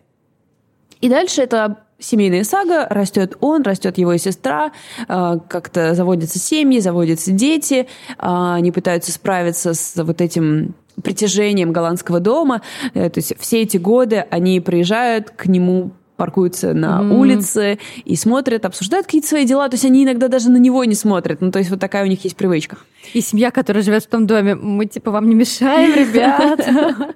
И 1.01 1.09
дальше 1.09 1.41
это 1.41 1.77
семейная 1.99 2.43
сага, 2.43 2.87
растет 2.89 3.37
он, 3.39 3.63
растет 3.63 3.97
его 3.97 4.15
сестра, 4.17 4.71
э, 5.07 5.39
как-то 5.47 5.95
заводятся 5.95 6.39
семьи, 6.39 6.79
заводятся 6.79 7.31
дети, 7.31 7.73
э, 7.75 7.85
они 8.19 8.71
пытаются 8.71 9.11
справиться 9.11 9.73
с 9.73 9.95
вот 9.95 10.21
этим 10.21 10.75
притяжением 11.03 11.71
голландского 11.71 12.19
дома. 12.19 12.61
Э, 12.93 13.09
то 13.09 13.19
есть 13.19 13.33
все 13.39 13.61
эти 13.61 13.77
годы 13.77 14.25
они 14.29 14.59
приезжают 14.59 15.31
к 15.31 15.47
нему 15.47 15.91
паркуются 16.17 16.73
на 16.73 16.99
mm. 16.99 17.15
улице 17.15 17.79
и 18.03 18.15
смотрят, 18.15 18.65
обсуждают 18.65 19.05
какие-то 19.05 19.27
свои 19.27 19.45
дела. 19.45 19.69
То 19.69 19.75
есть 19.75 19.85
они 19.85 20.03
иногда 20.03 20.27
даже 20.27 20.49
на 20.49 20.57
него 20.57 20.83
не 20.83 20.95
смотрят. 20.95 21.39
Ну, 21.41 21.51
то 21.51 21.59
есть 21.59 21.71
вот 21.71 21.79
такая 21.79 22.03
у 22.03 22.07
них 22.07 22.23
есть 22.23 22.35
привычка. 22.35 22.77
И 23.13 23.21
семья, 23.21 23.51
которая 23.51 23.83
живет 23.83 24.03
в 24.03 24.07
том 24.07 24.27
доме, 24.27 24.55
мы 24.55 24.85
типа 24.85 25.11
вам 25.11 25.29
не 25.29 25.35
мешаем, 25.35 25.95
ребят. 25.95 26.67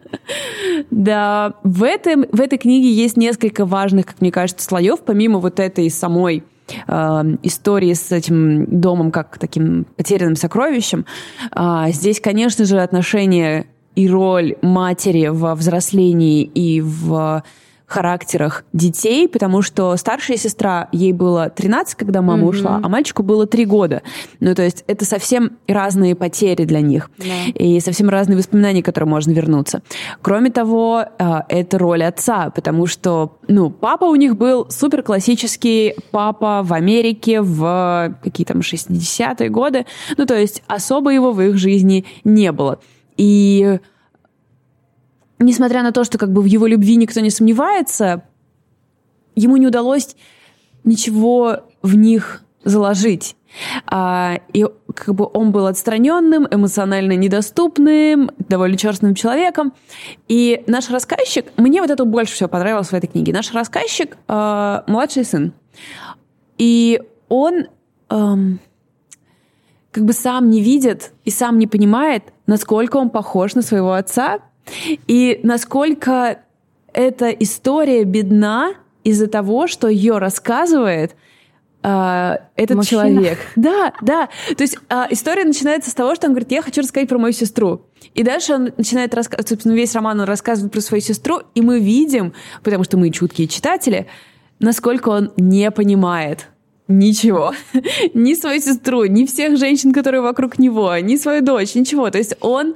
Да, 0.90 1.56
в 1.64 1.84
этой, 1.84 2.16
в 2.16 2.40
этой 2.40 2.58
книге 2.58 2.92
есть 2.92 3.18
несколько 3.18 3.66
важных, 3.66 4.06
как 4.06 4.22
мне 4.22 4.32
кажется, 4.32 4.66
слоев, 4.66 5.02
помимо 5.02 5.40
вот 5.40 5.60
этой 5.60 5.90
самой 5.90 6.44
э, 6.88 7.24
истории 7.44 7.94
с 7.94 8.12
этим 8.12 8.66
домом 8.80 9.12
как 9.12 9.38
таким 9.38 9.86
потерянным 9.98 10.36
сокровищем. 10.36 11.06
А, 11.52 11.92
здесь, 11.92 12.22
конечно 12.22 12.66
же, 12.66 12.80
отношения 12.80 13.66
и 13.96 14.10
роль 14.10 14.56
матери 14.62 15.28
во 15.28 15.56
взрослении 15.56 16.44
и 16.44 16.82
в 16.82 17.44
характерах 17.92 18.64
детей, 18.74 19.28
потому 19.28 19.62
что 19.62 19.96
старшая 19.98 20.38
сестра, 20.38 20.88
ей 20.92 21.14
было 21.14 21.50
13, 21.50 21.96
когда 21.96 22.22
мама 22.22 22.44
mm-hmm. 22.44 22.50
ушла, 22.50 22.80
а 22.82 22.90
мальчику 22.90 23.24
было 23.24 23.46
3 23.46 23.66
года. 23.66 24.02
Ну, 24.40 24.56
то 24.56 24.64
есть 24.64 24.84
это 24.88 25.06
совсем 25.06 25.58
разные 25.68 26.16
потери 26.16 26.64
для 26.66 26.82
них. 26.82 27.10
Yeah. 27.18 27.52
И 27.52 27.80
совсем 27.80 28.10
разные 28.10 28.38
воспоминания, 28.38 28.82
к 28.82 28.86
которым 28.86 29.10
можно 29.10 29.32
вернуться. 29.32 29.82
Кроме 30.22 30.50
того, 30.50 31.06
а, 31.20 31.46
это 31.50 31.78
роль 31.78 32.04
отца, 32.04 32.50
потому 32.50 32.88
что, 32.88 33.38
ну, 33.48 33.70
папа 33.70 34.06
у 34.06 34.16
них 34.16 34.38
был 34.38 34.68
супер 34.70 35.04
классический 35.04 35.96
папа 36.12 36.62
в 36.64 36.74
Америке 36.74 37.42
в 37.42 38.16
какие 38.24 38.46
там 38.46 38.60
60-е 38.60 39.50
годы. 39.50 39.86
Ну, 40.18 40.26
то 40.26 40.38
есть 40.38 40.64
особо 40.68 41.12
его 41.12 41.32
в 41.32 41.42
их 41.42 41.58
жизни 41.58 42.06
не 42.24 42.52
было. 42.52 42.80
И 43.18 43.80
несмотря 45.46 45.84
на 45.84 45.92
то, 45.92 46.04
что 46.04 46.18
как 46.18 46.32
бы 46.32 46.42
в 46.42 46.46
его 46.46 46.68
любви 46.68 46.96
никто 46.96 47.20
не 47.20 47.30
сомневается, 47.30 48.24
ему 49.36 49.58
не 49.58 49.68
удалось 49.68 50.16
ничего 50.84 51.64
в 51.82 51.96
них 51.96 52.44
заложить. 52.64 53.36
А, 53.86 54.40
и 54.54 54.66
как 54.96 55.14
бы 55.14 55.28
он 55.34 55.52
был 55.52 55.66
отстраненным, 55.66 56.48
эмоционально 56.50 57.14
недоступным, 57.14 58.32
довольно 58.38 58.78
черным 58.78 59.16
человеком. 59.16 59.74
И 60.28 60.64
наш 60.68 60.90
рассказчик, 60.90 61.48
мне 61.58 61.82
вот 61.82 61.90
это 61.90 62.06
больше 62.06 62.34
всего 62.34 62.50
понравилось 62.50 62.88
в 62.88 62.94
этой 62.94 63.08
книге. 63.08 63.34
Наш 63.34 63.54
рассказчик 63.54 64.18
э, 64.28 64.82
младший 64.88 65.26
сын. 65.26 65.54
И 66.58 67.02
он 67.28 67.66
э, 68.10 68.36
как 69.92 70.06
бы 70.06 70.14
сам 70.14 70.50
не 70.50 70.62
видит 70.62 71.12
и 71.26 71.32
сам 71.32 71.60
не 71.60 71.68
понимает, 71.68 72.24
насколько 72.48 72.98
он 72.98 73.10
похож 73.10 73.56
на 73.56 73.62
своего 73.62 73.94
отца, 73.94 74.40
и 75.08 75.40
насколько 75.44 76.40
эта 76.94 77.30
история 77.30 78.04
бедна 78.04 78.74
из-за 79.04 79.28
того, 79.28 79.68
что 79.68 79.88
ее 79.88 80.18
рассказывает 80.18 81.16
Uh, 81.84 82.40
этот 82.58 82.78
Мужчина. 82.78 83.10
человек. 83.10 83.40
Да, 83.56 83.92
да. 84.02 84.30
То 84.56 84.62
есть 84.62 84.78
uh, 84.90 85.08
история 85.10 85.46
начинается 85.46 85.90
с 85.90 85.96
того, 85.96 86.14
что 86.14 86.28
он 86.28 86.34
говорит, 86.34 86.52
я 86.52 86.62
хочу 86.62 86.82
рассказать 86.82 87.10
про 87.10 87.18
мою 87.18 87.34
сестру. 87.34 87.88
И 88.14 88.22
дальше 88.22 88.54
он 88.54 88.72
начинает 88.78 89.16
рассказывать, 89.16 89.50
собственно, 89.50 89.74
весь 89.74 89.96
роман 89.96 90.20
он 90.20 90.28
рассказывает 90.28 90.72
про 90.72 90.80
свою 90.80 91.02
сестру, 91.02 91.42
и 91.56 91.62
мы 91.62 91.80
видим, 91.80 92.34
потому 92.62 92.84
что 92.84 92.98
мы 92.98 93.10
чуткие 93.10 93.48
читатели, 93.48 94.06
насколько 94.60 95.10
он 95.10 95.34
не 95.38 95.72
понимает 95.72 96.50
ничего. 97.00 97.54
ни 98.14 98.34
свою 98.34 98.62
сестру, 98.62 99.06
ни 99.06 99.26
всех 99.26 99.58
женщин, 99.58 99.94
которые 99.94 100.22
вокруг 100.22 100.60
него, 100.60 100.98
ни 100.98 101.16
свою 101.16 101.42
дочь, 101.42 101.76
ничего. 101.76 102.10
То 102.10 102.18
есть 102.18 102.36
он 102.42 102.76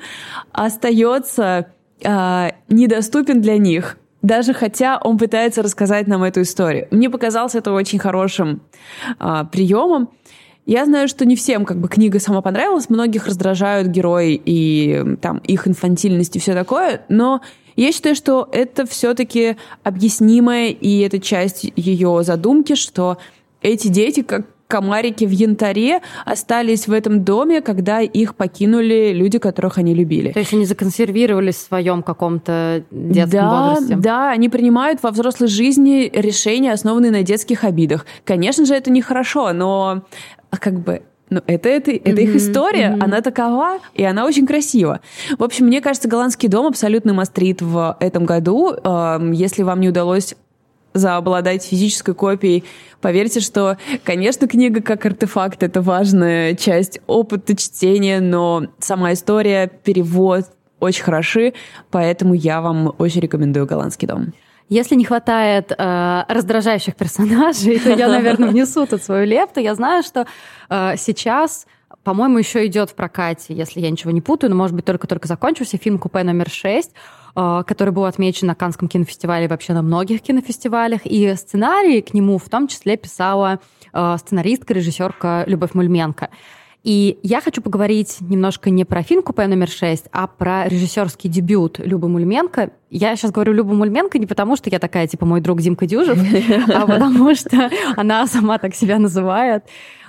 остается 0.51 1.67
э, 2.01 2.49
недоступен 2.69 3.41
для 3.41 3.57
них, 3.57 3.97
даже 4.21 4.53
хотя 4.53 4.99
он 5.03 5.17
пытается 5.17 5.61
рассказать 5.61 6.07
нам 6.07 6.23
эту 6.23 6.41
историю. 6.41 6.87
Мне 6.91 7.09
показалось 7.09 7.55
это 7.55 7.71
очень 7.71 7.99
хорошим 7.99 8.61
э, 9.19 9.43
приемом. 9.51 10.09
Я 10.65 10.85
знаю, 10.85 11.07
что 11.07 11.25
не 11.25 11.35
всем 11.35 11.63
как 11.63 11.77
бы 11.77 11.87
книга 11.87 12.19
сама 12.19 12.41
понравилась, 12.41 12.89
многих 12.89 13.27
раздражают 13.27 13.89
герои 13.89 14.41
и 14.43 15.17
там 15.21 15.37
их 15.37 15.67
инфантильность 15.67 16.35
и 16.35 16.39
все 16.39 16.55
такое, 16.55 17.05
но 17.07 17.41
я 17.75 17.91
считаю, 17.91 18.15
что 18.15 18.49
это 18.51 18.85
все-таки 18.85 19.57
объяснимое, 19.83 20.69
и 20.69 20.99
это 21.01 21.19
часть 21.19 21.71
ее 21.75 22.23
задумки, 22.23 22.75
что 22.75 23.17
эти 23.65 23.87
дети, 23.87 24.21
как 24.21 24.45
комарики 24.67 25.25
в 25.25 25.31
янтаре 25.31 26.01
остались 26.25 26.87
в 26.87 26.93
этом 26.93 27.23
доме, 27.23 27.61
когда 27.61 28.01
их 28.01 28.35
покинули 28.35 29.11
люди, 29.13 29.37
которых 29.37 29.77
они 29.77 29.93
любили. 29.93 30.31
То 30.31 30.39
есть 30.39 30.53
они 30.53 30.65
законсервировались 30.65 31.55
в 31.55 31.67
своем 31.67 32.01
каком-то 32.01 32.83
детском 32.89 33.41
да, 33.41 33.69
возрасте? 33.69 33.95
Да, 33.95 34.31
они 34.31 34.49
принимают 34.49 35.03
во 35.03 35.11
взрослой 35.11 35.47
жизни 35.47 36.09
решения, 36.13 36.73
основанные 36.73 37.11
на 37.11 37.21
детских 37.21 37.63
обидах. 37.63 38.05
Конечно 38.23 38.65
же, 38.65 38.73
это 38.73 38.89
нехорошо, 38.89 39.53
но 39.53 40.03
как 40.49 40.79
бы 40.79 41.03
ну, 41.29 41.41
это, 41.47 41.69
это, 41.69 41.91
это 41.91 42.09
mm-hmm, 42.09 42.23
их 42.23 42.35
история, 42.35 42.95
mm-hmm. 42.95 43.03
она 43.03 43.21
такова, 43.21 43.79
и 43.95 44.03
она 44.03 44.25
очень 44.25 44.45
красива. 44.45 45.01
В 45.37 45.43
общем, 45.43 45.65
мне 45.65 45.81
кажется, 45.81 46.07
«Голландский 46.07 46.49
дом» 46.49 46.67
абсолютно 46.67 47.13
мастрит 47.13 47.63
в 47.63 47.97
этом 47.99 48.25
году. 48.25 48.75
Если 49.33 49.63
вам 49.63 49.79
не 49.79 49.89
удалось 49.89 50.35
заобладать 50.95 51.63
физической 51.63 52.15
копией. 52.15 52.63
Поверьте, 53.01 53.41
что, 53.41 53.77
конечно, 54.03 54.47
книга 54.47 54.81
как 54.81 55.05
артефакт— 55.05 55.61
это 55.63 55.81
важная 55.81 56.55
часть 56.55 56.99
опыта 57.05 57.55
чтения, 57.55 58.19
но 58.19 58.63
сама 58.79 59.13
история, 59.13 59.67
перевод 59.67 60.45
очень 60.79 61.03
хороши, 61.03 61.53
поэтому 61.91 62.33
я 62.33 62.61
вам 62.61 62.95
очень 62.97 63.21
рекомендую 63.21 63.67
«Голландский 63.67 64.07
дом». 64.07 64.33
Если 64.67 64.95
не 64.95 65.05
хватает 65.05 65.71
э, 65.71 66.23
раздражающих 66.27 66.95
персонажей, 66.95 67.77
то 67.79 67.91
я, 67.91 68.07
наверное, 68.07 68.49
внесу 68.49 68.87
тут 68.87 69.03
свою 69.03 69.27
лепту. 69.27 69.59
Я 69.59 69.75
знаю, 69.75 70.01
что 70.01 70.25
э, 70.69 70.95
сейчас 70.97 71.67
по-моему, 72.03 72.37
еще 72.37 72.65
идет 72.67 72.91
в 72.91 72.95
прокате, 72.95 73.55
если 73.55 73.79
я 73.79 73.89
ничего 73.89 74.11
не 74.11 74.21
путаю, 74.21 74.51
но, 74.51 74.55
может 74.55 74.75
быть, 74.75 74.85
только-только 74.85 75.27
закончился 75.27 75.77
фильм 75.77 75.97
«Купе 75.97 76.21
номер 76.21 76.47
6», 76.47 76.91
э, 77.35 77.63
который 77.65 77.91
был 77.91 78.05
отмечен 78.05 78.47
на 78.47 78.55
Канском 78.55 78.87
кинофестивале 78.87 79.45
и 79.45 79.47
вообще 79.47 79.73
на 79.73 79.81
многих 79.81 80.21
кинофестивалях. 80.21 81.01
И 81.05 81.33
сценарий 81.35 82.01
к 82.01 82.13
нему 82.13 82.37
в 82.37 82.49
том 82.49 82.67
числе 82.67 82.97
писала 82.97 83.59
э, 83.93 84.15
сценаристка, 84.19 84.73
режиссерка 84.73 85.43
Любовь 85.47 85.73
Мульменко. 85.73 86.29
И 86.85 87.17
я 87.23 87.41
хочу 87.41 87.63
поговорить 87.63 88.17
немножко 88.19 88.69
не 88.69 88.85
про 88.85 89.01
фильм 89.01 89.23
«Купе 89.23 89.47
номер 89.47 89.69
6», 89.69 90.05
а 90.11 90.27
про 90.27 90.67
режиссерский 90.67 91.27
дебют 91.27 91.79
Любы 91.79 92.07
Мульменко. 92.09 92.69
Я 92.91 93.15
сейчас 93.15 93.31
говорю 93.31 93.53
Люба 93.53 93.73
Мульменко 93.73 94.19
не 94.19 94.27
потому, 94.27 94.55
что 94.55 94.69
я 94.69 94.77
такая, 94.77 95.07
типа, 95.07 95.25
мой 95.25 95.41
друг 95.41 95.61
Димка 95.61 95.87
Дюжев, 95.87 96.19
а 96.71 96.85
потому 96.85 97.33
что 97.33 97.71
она 97.95 98.27
сама 98.27 98.59
так 98.59 98.75
себя 98.75 98.99
называет. 98.99 99.63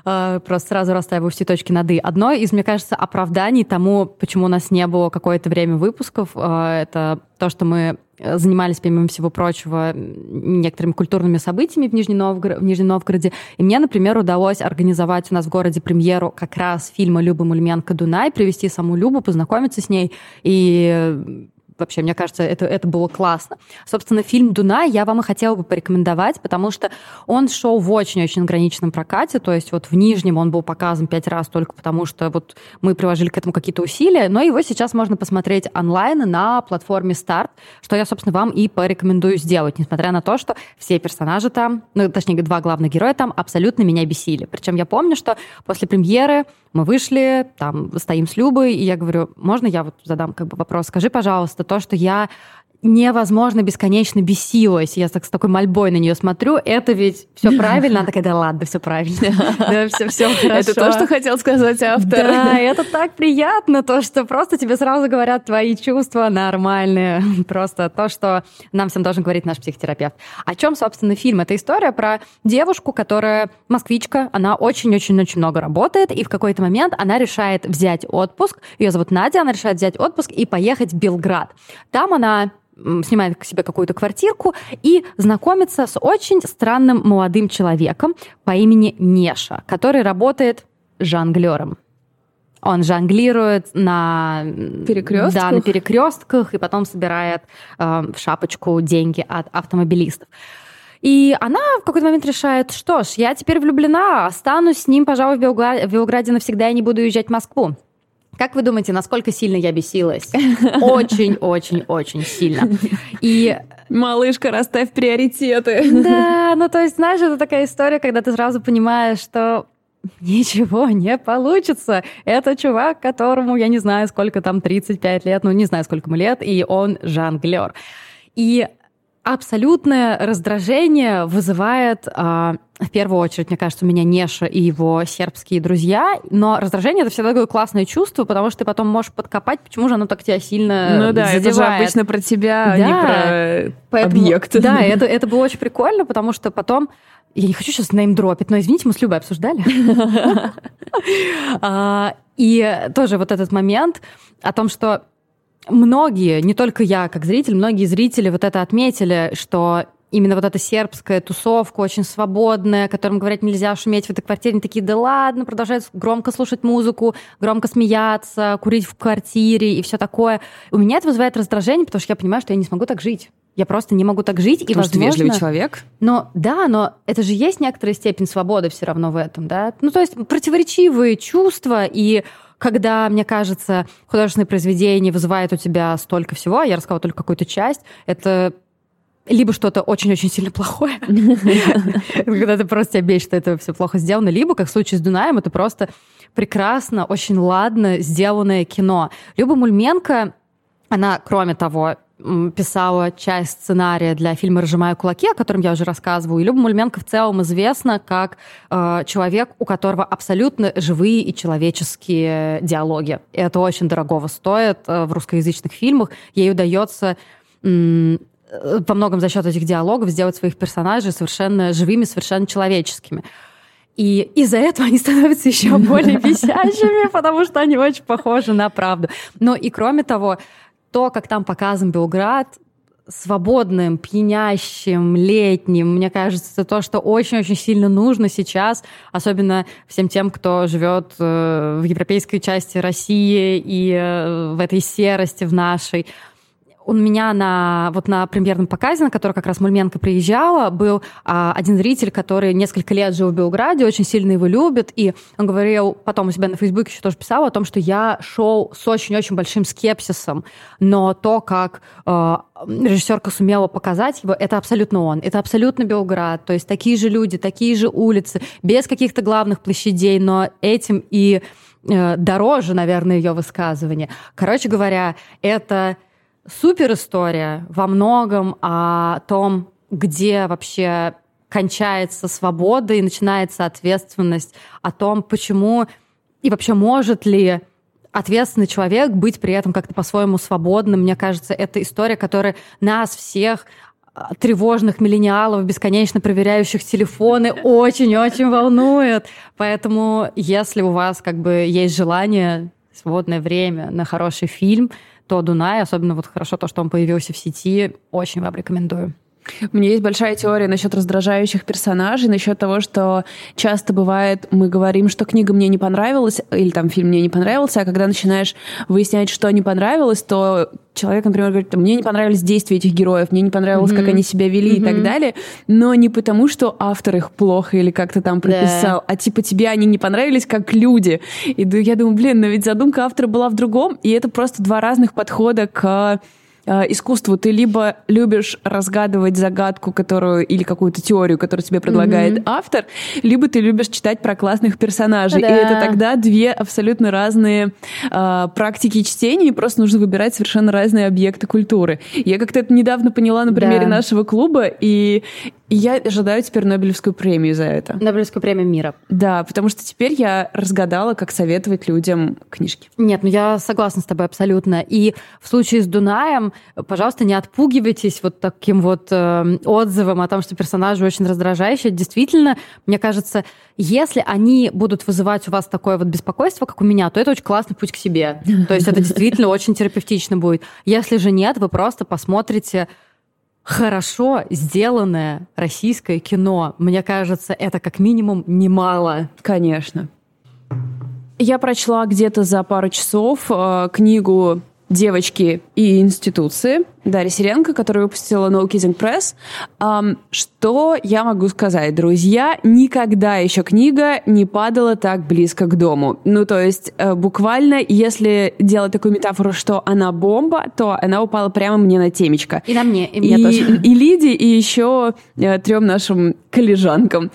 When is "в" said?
11.88-11.92, 12.60-12.62, 15.46-15.48, 27.78-27.90, 29.86-29.92, 76.24-76.28, 80.92-80.96, 98.12-98.18, 101.80-101.84, 105.36-105.40, 105.86-105.92, 107.26-107.30, 132.78-132.90, 164.06-164.10, 168.86-168.94, 179.10-179.16, 194.68-194.70, 207.00-207.04, 215.04-215.12, 241.82-241.84, 244.54-244.58, 245.44-245.52, 253.30-253.34, 307.32-307.36, 333.48-333.54, 365.40-365.48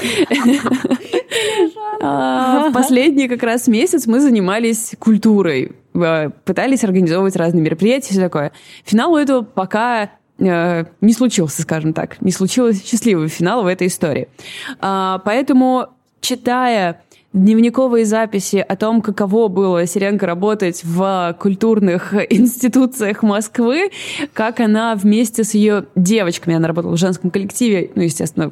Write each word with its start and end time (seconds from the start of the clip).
А, 2.03 2.69
в 2.69 2.73
последний 2.73 3.27
как 3.27 3.43
раз 3.43 3.67
месяц 3.67 4.07
мы 4.07 4.19
занимались 4.19 4.95
культурой 4.97 5.71
пытались 5.93 6.83
организовывать 6.83 7.35
разные 7.35 7.61
мероприятия, 7.61 8.11
все 8.11 8.21
такое. 8.21 8.51
Финал 8.85 9.13
у 9.13 9.17
этого 9.17 9.41
пока 9.41 10.11
э, 10.39 10.85
не 11.01 11.13
случился, 11.13 11.61
скажем 11.61 11.93
так. 11.93 12.21
Не 12.21 12.31
случилось 12.31 12.85
счастливый 12.85 13.27
финал 13.27 13.63
в 13.63 13.67
этой 13.67 13.87
истории. 13.87 14.27
А, 14.79 15.21
поэтому, 15.25 15.87
читая 16.21 17.01
дневниковые 17.33 18.05
записи 18.05 18.57
о 18.57 18.75
том, 18.75 19.01
каково 19.01 19.47
было 19.47 19.85
Сиренко 19.85 20.25
работать 20.25 20.81
в 20.83 21.35
культурных 21.39 22.13
институциях 22.29 23.23
Москвы, 23.23 23.91
как 24.33 24.59
она 24.59 24.95
вместе 24.95 25.43
с 25.43 25.53
ее 25.53 25.85
девочками, 25.95 26.55
она 26.55 26.67
работала 26.67 26.95
в 26.95 26.99
женском 26.99 27.31
коллективе, 27.31 27.91
ну, 27.95 28.01
естественно, 28.01 28.51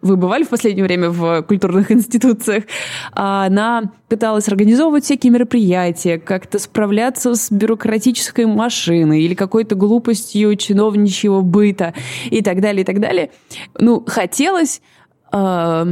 вы 0.00 0.16
бывали 0.16 0.44
в 0.44 0.48
последнее 0.48 0.84
время 0.84 1.10
в 1.10 1.42
культурных 1.42 1.90
институциях, 1.90 2.64
а 3.12 3.46
она 3.46 3.90
пыталась 4.08 4.48
организовывать 4.48 5.04
всякие 5.04 5.32
мероприятия, 5.32 6.18
как-то 6.18 6.58
справляться 6.58 7.34
с 7.34 7.50
бюрократической 7.50 8.46
машиной 8.46 9.22
или 9.22 9.34
какой-то 9.34 9.74
глупостью 9.74 10.54
чиновничьего 10.56 11.40
быта 11.40 11.94
и 12.30 12.42
так 12.42 12.60
далее, 12.60 12.82
и 12.82 12.84
так 12.84 13.00
далее. 13.00 13.30
Ну, 13.78 14.04
хотелось 14.06 14.80
э, 15.32 15.86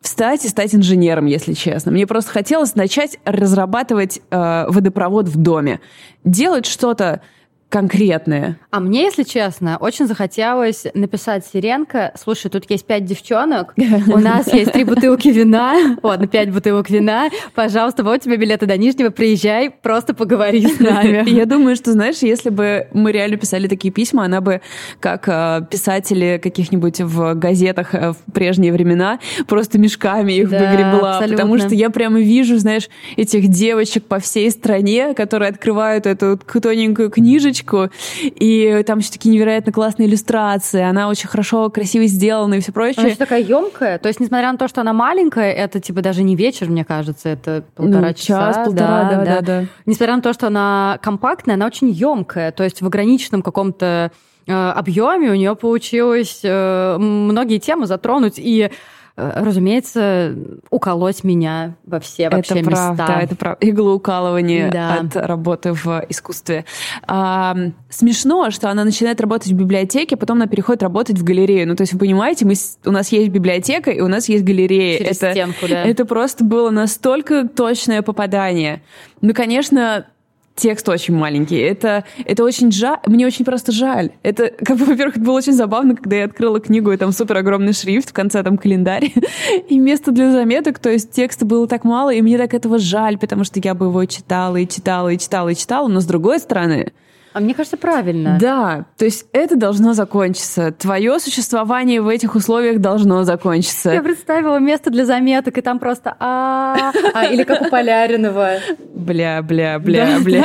встать 0.00 0.44
и 0.44 0.48
стать 0.48 0.74
инженером, 0.74 1.26
если 1.26 1.52
честно. 1.52 1.92
Мне 1.92 2.06
просто 2.06 2.30
хотелось 2.32 2.74
начать 2.74 3.18
разрабатывать 3.24 4.20
э, 4.30 4.66
водопровод 4.68 5.28
в 5.28 5.36
доме, 5.36 5.80
делать 6.24 6.66
что-то 6.66 7.22
конкретные. 7.68 8.56
А 8.70 8.78
мне, 8.78 9.02
если 9.02 9.24
честно, 9.24 9.78
очень 9.78 10.06
захотелось 10.06 10.86
написать 10.94 11.44
Сиренко, 11.52 12.12
слушай, 12.16 12.48
тут 12.48 12.70
есть 12.70 12.86
пять 12.86 13.04
девчонок, 13.04 13.74
у 14.06 14.18
нас 14.18 14.52
есть 14.52 14.72
три 14.72 14.84
бутылки 14.84 15.28
вина, 15.28 15.96
ладно, 16.02 16.28
пять 16.28 16.52
бутылок 16.52 16.88
вина, 16.88 17.30
пожалуйста, 17.54 18.04
вот 18.04 18.22
тебе 18.22 18.36
билеты 18.36 18.66
до 18.66 18.76
Нижнего, 18.76 19.10
приезжай, 19.10 19.70
просто 19.70 20.14
поговори 20.14 20.66
с 20.66 20.78
нами. 20.78 21.28
Я 21.34 21.46
думаю, 21.46 21.74
что, 21.74 21.92
знаешь, 21.92 22.18
если 22.18 22.50
бы 22.50 22.86
мы 22.92 23.10
реально 23.10 23.38
писали 23.38 23.66
такие 23.66 23.92
письма, 23.92 24.24
она 24.24 24.40
бы, 24.40 24.60
как 25.00 25.28
э, 25.28 25.66
писатели 25.68 26.38
каких-нибудь 26.42 27.00
в 27.00 27.34
газетах 27.34 27.94
э, 27.94 28.12
в 28.12 28.32
прежние 28.32 28.72
времена, 28.72 29.18
просто 29.48 29.78
мешками 29.78 30.32
их 30.34 30.48
да, 30.48 30.58
выгребла, 30.58 31.16
абсолютно. 31.16 31.36
потому 31.36 31.58
что 31.58 31.74
я 31.74 31.90
прямо 31.90 32.20
вижу, 32.20 32.56
знаешь, 32.58 32.88
этих 33.16 33.48
девочек 33.48 34.04
по 34.04 34.20
всей 34.20 34.50
стране, 34.50 35.14
которые 35.14 35.48
открывают 35.48 36.06
эту 36.06 36.38
тоненькую 36.38 37.10
книжечку, 37.10 37.53
книжку, 37.54 37.90
и 38.20 38.82
там 38.86 38.98
еще 38.98 39.10
такие 39.10 39.32
невероятно 39.34 39.72
классные 39.72 40.08
иллюстрации, 40.08 40.82
она 40.82 41.08
очень 41.08 41.28
хорошо, 41.28 41.70
красиво 41.70 42.06
сделана 42.06 42.54
и 42.54 42.60
все 42.60 42.72
прочее. 42.72 42.96
Она 42.98 43.08
еще 43.08 43.18
такая 43.18 43.42
емкая, 43.42 43.98
то 43.98 44.08
есть, 44.08 44.20
несмотря 44.20 44.50
на 44.52 44.58
то, 44.58 44.68
что 44.68 44.80
она 44.80 44.92
маленькая, 44.92 45.52
это 45.52 45.80
типа 45.80 46.02
даже 46.02 46.22
не 46.22 46.36
вечер, 46.36 46.68
мне 46.68 46.84
кажется, 46.84 47.28
это 47.28 47.64
полтора 47.74 48.08
ну, 48.08 48.14
часа. 48.14 48.52
Час, 48.52 48.66
полтора, 48.66 49.04
да, 49.04 49.16
да, 49.16 49.24
да, 49.24 49.40
да. 49.40 49.66
Несмотря 49.86 50.16
на 50.16 50.22
то, 50.22 50.32
что 50.32 50.48
она 50.48 50.98
компактная, 51.02 51.54
она 51.54 51.66
очень 51.66 51.90
емкая, 51.90 52.52
то 52.52 52.64
есть 52.64 52.82
в 52.82 52.86
ограниченном 52.86 53.42
каком-то 53.42 54.10
э, 54.46 54.52
объеме 54.52 55.30
у 55.30 55.34
нее 55.34 55.54
получилось 55.56 56.40
э, 56.42 56.96
многие 56.98 57.58
темы 57.58 57.86
затронуть 57.86 58.34
и 58.36 58.70
разумеется, 59.16 60.34
уколоть 60.70 61.22
меня 61.22 61.76
во 61.84 62.00
все 62.00 62.28
вообще 62.28 62.60
это 62.60 62.68
места. 62.68 62.94
Правда, 62.96 63.18
это 63.22 63.36
правда. 63.36 63.66
Иглоукалывание 63.66 64.70
да. 64.70 65.00
от 65.00 65.16
работы 65.16 65.72
в 65.72 66.04
искусстве. 66.08 66.64
А, 67.06 67.56
смешно, 67.90 68.50
что 68.50 68.70
она 68.70 68.84
начинает 68.84 69.20
работать 69.20 69.52
в 69.52 69.54
библиотеке, 69.56 70.16
потом 70.16 70.38
она 70.38 70.46
переходит 70.48 70.82
работать 70.82 71.18
в 71.18 71.24
галерею. 71.24 71.68
Ну, 71.68 71.76
то 71.76 71.82
есть, 71.82 71.92
вы 71.92 72.00
понимаете, 72.00 72.44
мы, 72.44 72.54
у 72.84 72.90
нас 72.90 73.12
есть 73.12 73.30
библиотека, 73.30 73.90
и 73.92 74.00
у 74.00 74.08
нас 74.08 74.28
есть 74.28 74.44
галерея. 74.44 74.98
Через 74.98 75.18
это, 75.18 75.30
стенку, 75.30 75.68
да. 75.68 75.84
это 75.84 76.04
просто 76.04 76.44
было 76.44 76.70
настолько 76.70 77.46
точное 77.46 78.02
попадание. 78.02 78.82
Ну, 79.20 79.32
конечно, 79.32 80.06
текст 80.54 80.88
очень 80.88 81.14
маленький. 81.14 81.56
Это, 81.56 82.04
это 82.24 82.44
очень 82.44 82.70
жаль. 82.70 82.98
Мне 83.06 83.26
очень 83.26 83.44
просто 83.44 83.72
жаль. 83.72 84.12
Это, 84.22 84.50
как 84.50 84.78
бы, 84.78 84.84
во-первых, 84.84 85.16
это 85.16 85.24
было 85.24 85.36
очень 85.36 85.52
забавно, 85.52 85.96
когда 85.96 86.16
я 86.16 86.24
открыла 86.24 86.60
книгу, 86.60 86.92
и 86.92 86.96
там 86.96 87.12
супер 87.12 87.38
огромный 87.38 87.72
шрифт, 87.72 88.10
в 88.10 88.12
конце 88.12 88.42
там 88.42 88.58
календарь, 88.58 89.12
и 89.68 89.78
место 89.78 90.12
для 90.12 90.30
заметок, 90.30 90.78
то 90.78 90.90
есть 90.90 91.10
текста 91.10 91.44
было 91.44 91.66
так 91.66 91.84
мало, 91.84 92.12
и 92.12 92.22
мне 92.22 92.38
так 92.38 92.54
этого 92.54 92.78
жаль, 92.78 93.18
потому 93.18 93.44
что 93.44 93.60
я 93.62 93.74
бы 93.74 93.86
его 93.86 94.04
читала 94.04 94.56
и 94.56 94.68
читала 94.68 95.08
и 95.08 95.18
читала 95.18 95.48
и 95.48 95.56
читала, 95.56 95.88
но 95.88 96.00
с 96.00 96.06
другой 96.06 96.38
стороны, 96.38 96.92
а 97.34 97.40
мне 97.40 97.52
кажется, 97.52 97.76
правильно. 97.76 98.38
Да, 98.40 98.84
то 98.96 99.04
есть 99.04 99.26
это 99.32 99.56
должно 99.56 99.92
закончиться. 99.92 100.70
Твое 100.70 101.18
существование 101.18 102.00
в 102.00 102.06
этих 102.06 102.36
условиях 102.36 102.78
должно 102.78 103.24
закончиться. 103.24 103.92
Я 103.92 104.02
представила 104.02 104.58
место 104.58 104.90
для 104.90 105.04
заметок, 105.04 105.58
и 105.58 105.60
там 105.60 105.80
просто 105.80 106.16
а, 106.20 106.92
а 107.12 107.24
или 107.26 107.42
как 107.42 107.62
у 107.62 107.70
Поляринова. 107.70 108.52
Бля, 108.94 109.42
бля, 109.42 109.80
бля, 109.80 110.18
бля. 110.20 110.44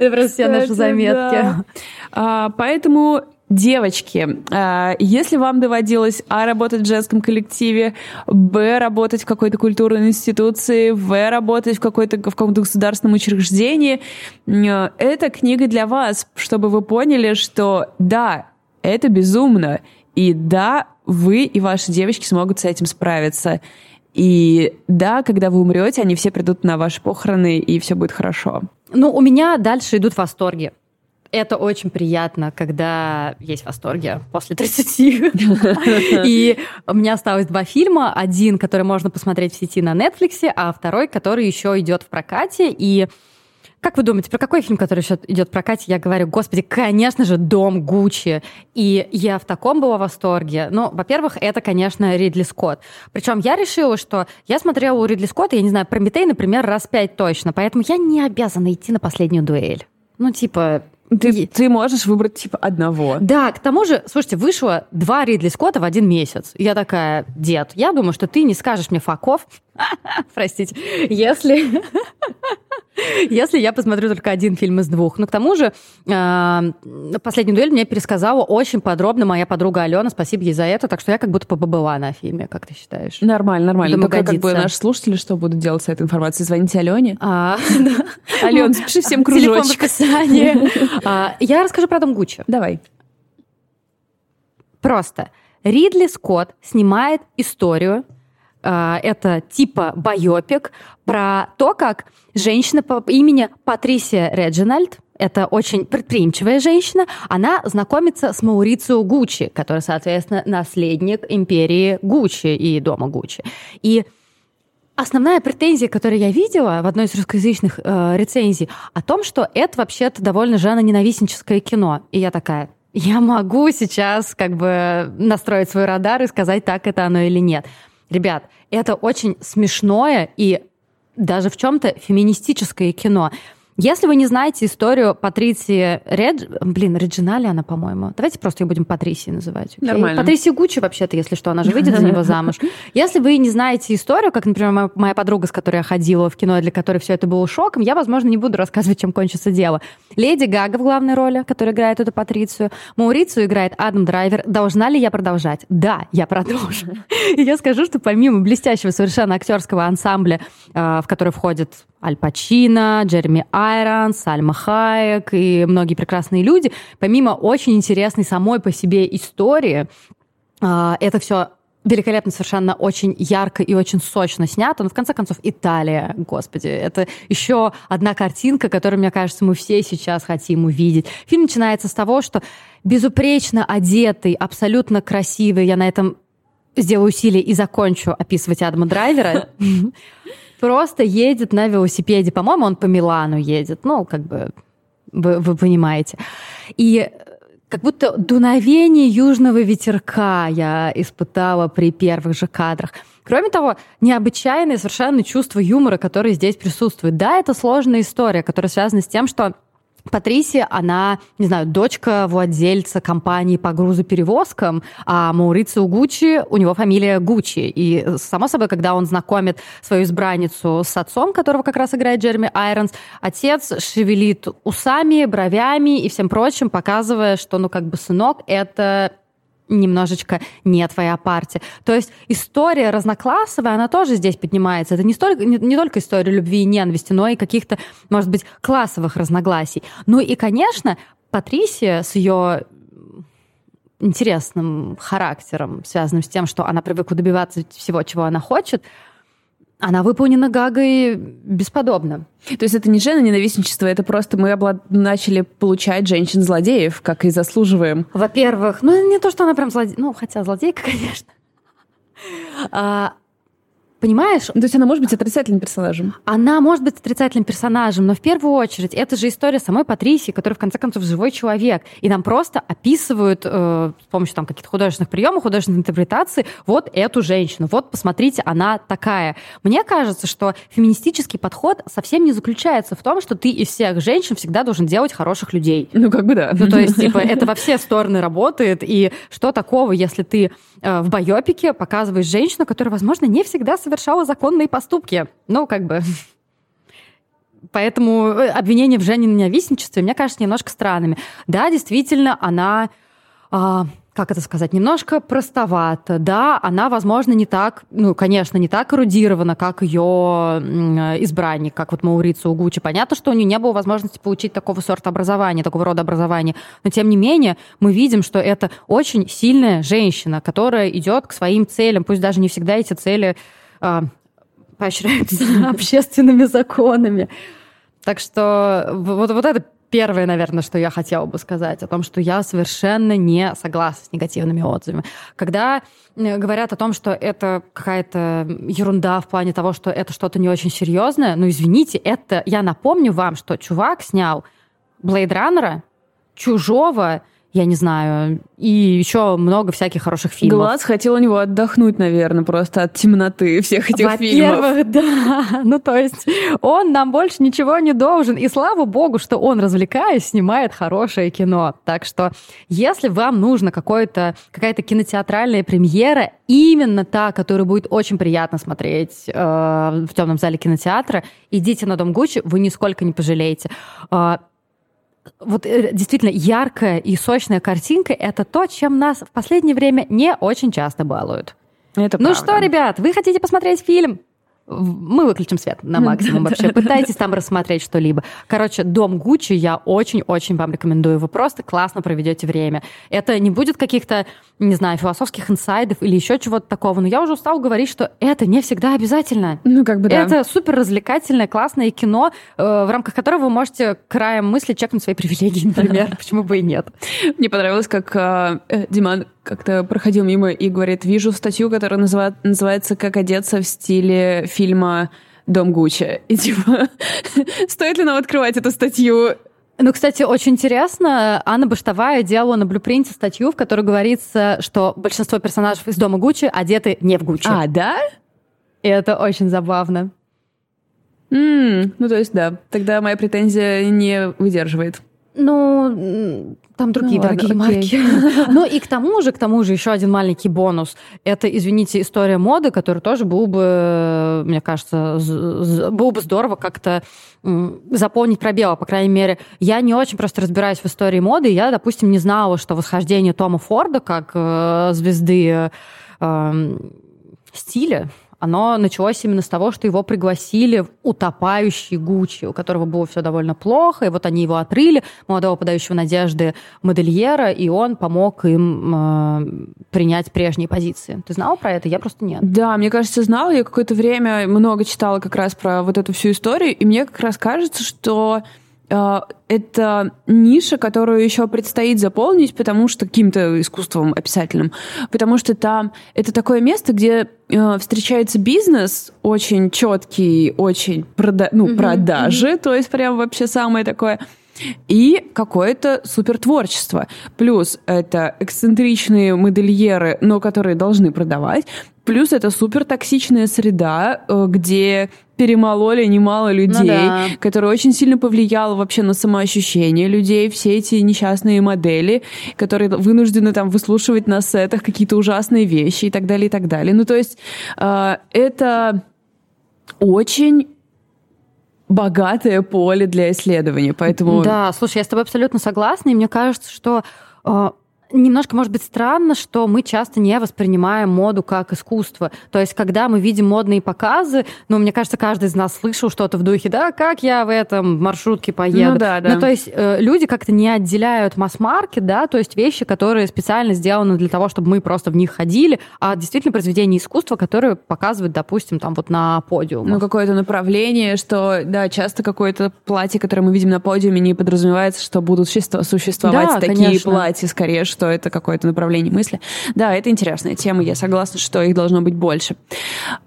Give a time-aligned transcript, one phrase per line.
[0.00, 1.64] Это просто все наши заметки.
[2.10, 3.22] А, поэтому
[3.52, 6.46] Девочки, а, если вам доводилось А.
[6.46, 7.92] работать в женском коллективе,
[8.26, 8.78] Б.
[8.78, 11.28] работать в какой-то культурной институции, В.
[11.28, 14.00] работать в, какой-то, в каком-то государственном учреждении,
[14.46, 18.46] эта книга для вас, чтобы вы поняли, что да,
[18.80, 19.80] это безумно,
[20.14, 23.60] и да, вы и ваши девочки смогут с этим справиться.
[24.14, 28.62] И да, когда вы умрете, они все придут на ваши похороны, и все будет хорошо.
[28.94, 30.72] Ну, у меня дальше идут восторги.
[31.32, 34.94] Это очень приятно, когда есть восторги после 30.
[36.26, 38.12] И у меня осталось два фильма.
[38.12, 42.70] Один, который можно посмотреть в сети на Netflix, а второй, который еще идет в прокате.
[42.70, 43.08] И
[43.80, 47.24] как вы думаете, про какой фильм, который еще идет в прокате, я говорю, господи, конечно
[47.24, 48.42] же, «Дом Гуччи».
[48.74, 50.68] И я в таком была восторге.
[50.70, 52.80] Ну, во-первых, это, конечно, Ридли Скотт.
[53.12, 56.86] Причем я решила, что я смотрела у Ридли Скотта, я не знаю, Прометей, например, раз
[56.86, 59.86] пять точно, поэтому я не обязана идти на последнюю дуэль.
[60.18, 60.84] Ну, типа,
[61.18, 63.18] ты, ты можешь выбрать типа одного.
[63.20, 66.52] Да, к тому же, слушайте, вышло два Ридли Скотта в один месяц.
[66.56, 69.46] Я такая, дед, я думаю, что ты не скажешь мне факов,
[70.34, 70.76] простите,
[71.08, 71.82] если
[73.30, 75.18] если я посмотрю только один фильм из двух.
[75.18, 75.72] Но к тому же
[76.08, 76.64] а,
[77.22, 80.10] «Последнюю дуэль» мне пересказала очень подробно моя подруга Алена.
[80.10, 80.88] Спасибо ей за это.
[80.88, 83.20] Так что я как будто побыла на фильме, как ты считаешь?
[83.20, 83.96] Нормально, нормально.
[83.96, 86.46] Только как бы наши слушатели что будут делать с этой информацией?
[86.46, 87.16] Звоните Алене?
[87.20, 87.58] А,
[88.42, 89.52] Ален, запиши всем кружочек.
[89.52, 91.06] Телефон в описании.
[91.06, 92.44] А, я расскажу про Дом Гуччи.
[92.46, 92.80] Давай.
[94.80, 95.30] Просто.
[95.64, 98.04] Ридли Скотт снимает историю
[98.62, 100.72] это типа байопик
[101.04, 108.42] про то, как женщина по имени Патрисия Реджинальд, это очень предприимчивая женщина, она знакомится с
[108.42, 113.42] Маурицио Гуччи, который, соответственно, наследник империи Гуччи и дома Гуччи.
[113.82, 114.04] И
[114.94, 119.78] Основная претензия, которую я видела в одной из русскоязычных э, рецензий, о том, что это
[119.78, 122.02] вообще-то довольно жаноненавистническое кино.
[122.12, 127.06] И я такая, я могу сейчас как бы настроить свой радар и сказать, так это
[127.06, 127.66] оно или нет.
[128.12, 130.62] Ребят, это очень смешное и
[131.16, 133.30] даже в чем-то феминистическое кино.
[133.78, 136.48] Если вы не знаете историю Патриции Ред...
[136.60, 138.12] Блин, Реджинали она, по-моему.
[138.16, 139.76] Давайте просто ее будем Патрисией называть.
[139.76, 139.86] Okay?
[139.86, 140.20] Нормально.
[140.20, 142.56] Патрисия Гуччи, вообще-то, если что, она же выйдет за него замуж.
[142.92, 146.60] Если вы не знаете историю, как, например, моя подруга, с которой я ходила в кино,
[146.60, 149.80] для которой все это было шоком, я, возможно, не буду рассказывать, чем кончится дело.
[150.16, 152.70] Леди Гага в главной роли, которая играет эту Патрицию.
[152.96, 154.42] Маурицию играет Адам Драйвер.
[154.46, 155.64] Должна ли я продолжать?
[155.70, 156.88] Да, я продолжу.
[157.36, 160.40] И я скажу, что помимо блестящего совершенно актерского ансамбля,
[160.74, 161.70] э, в который входит
[162.02, 166.72] Аль Пачино, Джереми Айронс, Сальма Хайек и многие прекрасные люди.
[166.98, 169.86] Помимо очень интересной самой по себе истории,
[170.60, 171.48] а, это все
[171.84, 174.82] великолепно, совершенно очень ярко и очень сочно снято.
[174.82, 179.82] Но в конце концов Италия, господи, это еще одна картинка, которую, мне кажется, мы все
[179.82, 181.06] сейчас хотим увидеть.
[181.26, 182.42] Фильм начинается с того, что
[182.84, 186.16] безупречно одетый, абсолютно красивый, я на этом
[186.76, 189.50] сделаю усилие и закончу описывать Адама Драйвера,
[190.62, 192.30] просто едет на велосипеде.
[192.30, 193.80] По-моему, он по Милану едет.
[193.82, 194.50] Ну, как бы
[195.10, 196.16] вы, вы понимаете.
[196.76, 197.10] И
[197.68, 202.92] как будто дуновение южного ветерка я испытала при первых же кадрах.
[203.24, 207.16] Кроме того, необычайное совершенно чувство юмора, которое здесь присутствует.
[207.16, 209.54] Да, это сложная история, которая связана с тем, что
[210.10, 217.20] Патрисия, она, не знаю, дочка владельца компании по грузоперевозкам, а Маурицио Гуччи, у него фамилия
[217.20, 217.60] Гуччи.
[217.60, 222.50] И, само собой, когда он знакомит свою избранницу с отцом, которого как раз играет Джереми
[222.52, 229.12] Айронс, отец шевелит усами, бровями и всем прочим, показывая, что, ну, как бы, сынок, это
[229.80, 231.60] немножечко не твоя партия.
[231.84, 234.94] То есть история разноклассовая, она тоже здесь поднимается.
[234.94, 237.78] Это не, столько, не, не только история любви и ненависти, но и каких-то,
[238.10, 239.82] может быть, классовых разногласий.
[240.06, 240.96] Ну и, конечно,
[241.30, 242.64] Патрисия с ее
[244.00, 248.82] интересным характером, связанным с тем, что она привыкла добиваться всего, чего она хочет,
[249.82, 252.26] она выполнена Гагой бесподобно.
[252.46, 254.88] То есть это не жена-ненавистничество, это просто мы облад...
[254.90, 258.06] начали получать женщин-злодеев, как и заслуживаем.
[258.14, 261.28] Во-первых, ну не то, что она прям злодей, ну хотя злодейка, конечно.
[262.70, 263.14] А,
[264.02, 264.46] Понимаешь?
[264.46, 266.16] То есть она может быть отрицательным персонажем?
[266.24, 270.56] Она может быть отрицательным персонажем, но в первую очередь это же история самой Патрисии, которая
[270.56, 271.84] в конце концов живой человек.
[272.00, 277.22] И нам просто описывают э, с помощью там, каких-то художественных приемов, художественной интерпретации вот эту
[277.22, 277.68] женщину.
[277.70, 279.36] Вот, посмотрите, она такая.
[279.62, 284.34] Мне кажется, что феминистический подход совсем не заключается в том, что ты из всех женщин
[284.34, 285.88] всегда должен делать хороших людей.
[285.92, 286.50] Ну, как бы да.
[286.54, 288.82] Ну, то есть, типа, это во все стороны работает.
[288.82, 294.24] И что такого, если ты э, в байопике показываешь женщину, которая, возможно, не всегда совершала
[294.24, 295.26] законные поступки.
[295.48, 296.00] Ну, как бы...
[297.70, 301.16] Поэтому э, обвинение в Жене ненавистничестве, мне кажется, немножко странными.
[301.46, 302.90] Да, действительно, она
[303.50, 308.92] а, как это сказать, немножко простовато, да, она, возможно, не так, ну, конечно, не так
[308.92, 310.02] эрудирована, как ее
[311.20, 312.80] избранник, как вот Маурица Угучи.
[312.80, 316.90] Понятно, что у нее не было возможности получить такого сорта образования, такого рода образования, но,
[316.90, 322.04] тем не менее, мы видим, что это очень сильная женщина, которая идет к своим целям,
[322.04, 323.36] пусть даже не всегда эти цели
[324.78, 327.28] поощряются общественными законами.
[328.04, 332.20] Так что вот, вот это первое, наверное, что я хотела бы сказать, о том, что
[332.20, 335.04] я совершенно не согласна с негативными отзывами.
[335.36, 335.82] Когда
[336.16, 340.48] э, говорят о том, что это какая-то ерунда в плане того, что это что-то не
[340.48, 344.44] очень серьезное, ну, извините, это, я напомню вам, что чувак снял
[345.02, 345.82] Runner,
[346.34, 350.58] Чужого, я не знаю, и еще много всяких хороших фильмов.
[350.58, 354.60] Глаз хотел у него отдохнуть, наверное, просто от темноты всех этих фильмов.
[354.60, 355.60] Во-первых, да.
[355.62, 356.26] Ну, то есть
[356.62, 358.36] он нам больше ничего не должен.
[358.36, 361.74] И слава богу, что он, развлекаясь, снимает хорошее кино.
[361.84, 362.32] Так что,
[362.68, 369.32] если вам нужно какое-то, какая-то кинотеатральная премьера, именно та, которую будет очень приятно смотреть э,
[369.32, 373.68] в темном зале кинотеатра, идите на Дом Гуччи, вы нисколько не пожалеете.
[374.10, 374.36] Э,
[375.38, 380.34] вот э, действительно яркая и сочная картинка— это то, чем нас в последнее время не
[380.34, 381.56] очень часто балуют.
[381.94, 382.34] Это ну правда.
[382.34, 384.20] что, ребят, вы хотите посмотреть фильм?
[384.66, 386.68] Мы выключим свет на максимум вообще.
[386.68, 388.22] Пытайтесь там рассмотреть что-либо.
[388.46, 391.18] Короче, дом Гуччи я очень-очень вам рекомендую.
[391.18, 392.82] Вы просто классно проведете время.
[393.10, 394.26] Это не будет каких-то,
[394.58, 397.00] не знаю, философских инсайдов или еще чего-то такого.
[397.00, 399.60] Но я уже устала говорить, что это не всегда обязательно.
[399.64, 400.22] Ну, как бы да.
[400.22, 405.14] Это супер развлекательное, классное кино, э, в рамках которого вы можете краем мысли чекнуть свои
[405.16, 406.16] привилегии, например.
[406.16, 406.88] Почему бы и нет?
[407.38, 412.96] Мне понравилось, как э, Диман как-то проходил мимо и говорит, вижу статью, которая называет, называется
[412.96, 415.10] «Как одеться в стиле фильма
[415.46, 416.22] «Дом Гуччи».
[416.28, 416.88] И типа,
[417.68, 419.36] стоит ли нам открывать эту статью?
[419.78, 425.38] Ну, кстати, очень интересно, Анна Баштовая делала на Блюпринте статью, в которой говорится, что большинство
[425.38, 427.48] персонажей из дома Гуччи одеты не в Гуччи.
[427.50, 427.96] А, да?
[428.82, 430.10] И это очень забавно.
[431.30, 435.00] Mm, ну, то есть, да, тогда моя претензия не выдерживает.
[435.34, 438.00] Ну, там другие ну, дорогие ладно, марки.
[438.50, 440.96] ну и к тому же, к тому же еще один маленький бонус.
[441.22, 445.18] Это, извините, история моды, которую тоже был бы, мне кажется,
[445.92, 447.04] было бы здорово как-то
[447.42, 448.76] заполнить пробел.
[448.76, 451.50] По крайней мере, я не очень просто разбираюсь в истории моды.
[451.50, 455.70] Я, допустим, не знала, что восхождение Тома Форда как э, звезды
[456.20, 456.78] э,
[457.52, 458.08] стиля
[458.42, 463.22] оно началось именно с того, что его пригласили в утопающий Гуччи, у которого было все
[463.22, 466.52] довольно плохо, и вот они его отрыли, молодого подающего надежды
[466.82, 471.22] модельера, и он помог им э, принять прежние позиции.
[471.24, 471.88] Ты знала про это?
[471.88, 472.40] Я просто нет.
[472.42, 473.52] Да, мне кажется, знала.
[473.52, 477.20] Я какое-то время много читала как раз про вот эту всю историю, и мне как
[477.20, 478.42] раз кажется, что
[479.48, 484.72] это ниша, которую еще предстоит заполнить, потому что каким-то искусством описательным,
[485.10, 491.68] потому что там это такое место, где э, встречается бизнес очень четкий, очень прода ну,
[491.68, 491.76] mm-hmm.
[491.76, 492.62] продажи, mm-hmm.
[492.62, 494.18] то есть прям вообще самое такое
[494.88, 497.08] и какое-то супертворчество.
[497.36, 501.66] Плюс это эксцентричные модельеры, но которые должны продавать.
[502.04, 505.08] Плюс это супер токсичная среда, э, где
[505.42, 507.24] перемололи немало ну людей, ну, да.
[507.40, 512.22] которая очень сильно повлияла вообще на самоощущение людей, все эти несчастные модели,
[512.54, 516.94] которые вынуждены там выслушивать на сетах какие-то ужасные вещи и так далее, и так далее.
[516.94, 517.38] Ну, то есть
[517.76, 519.02] э, это
[519.98, 520.68] очень
[521.88, 524.44] богатое поле для исследования, поэтому...
[524.44, 527.02] Да, слушай, я с тобой абсолютно согласна, и мне кажется, что
[527.44, 527.70] э,
[528.12, 532.30] немножко, может быть, странно, что мы часто не воспринимаем моду как искусство.
[532.50, 536.38] То есть, когда мы видим модные показы, ну, мне кажется, каждый из нас слышал что-то
[536.38, 538.92] в духе, да, как я в этом маршрутке поеду.
[538.92, 539.34] Ну, да, да.
[539.34, 543.74] Ну, то есть, э, люди как-то не отделяют масс-маркет, да, то есть вещи, которые специально
[543.74, 548.32] сделаны для того, чтобы мы просто в них ходили, а действительно произведения искусства, которые показывают,
[548.32, 549.92] допустим, там вот на подиуме.
[549.92, 555.02] Ну, какое-то направление, что, да, часто какое-то платье, которое мы видим на подиуме, не подразумевается,
[555.02, 557.10] что будут существовать да, такие конечно.
[557.10, 559.40] платья, скорее, что что это какое-то направление мысли.
[559.76, 562.56] Да, это интересная тема, я согласна, что их должно быть больше.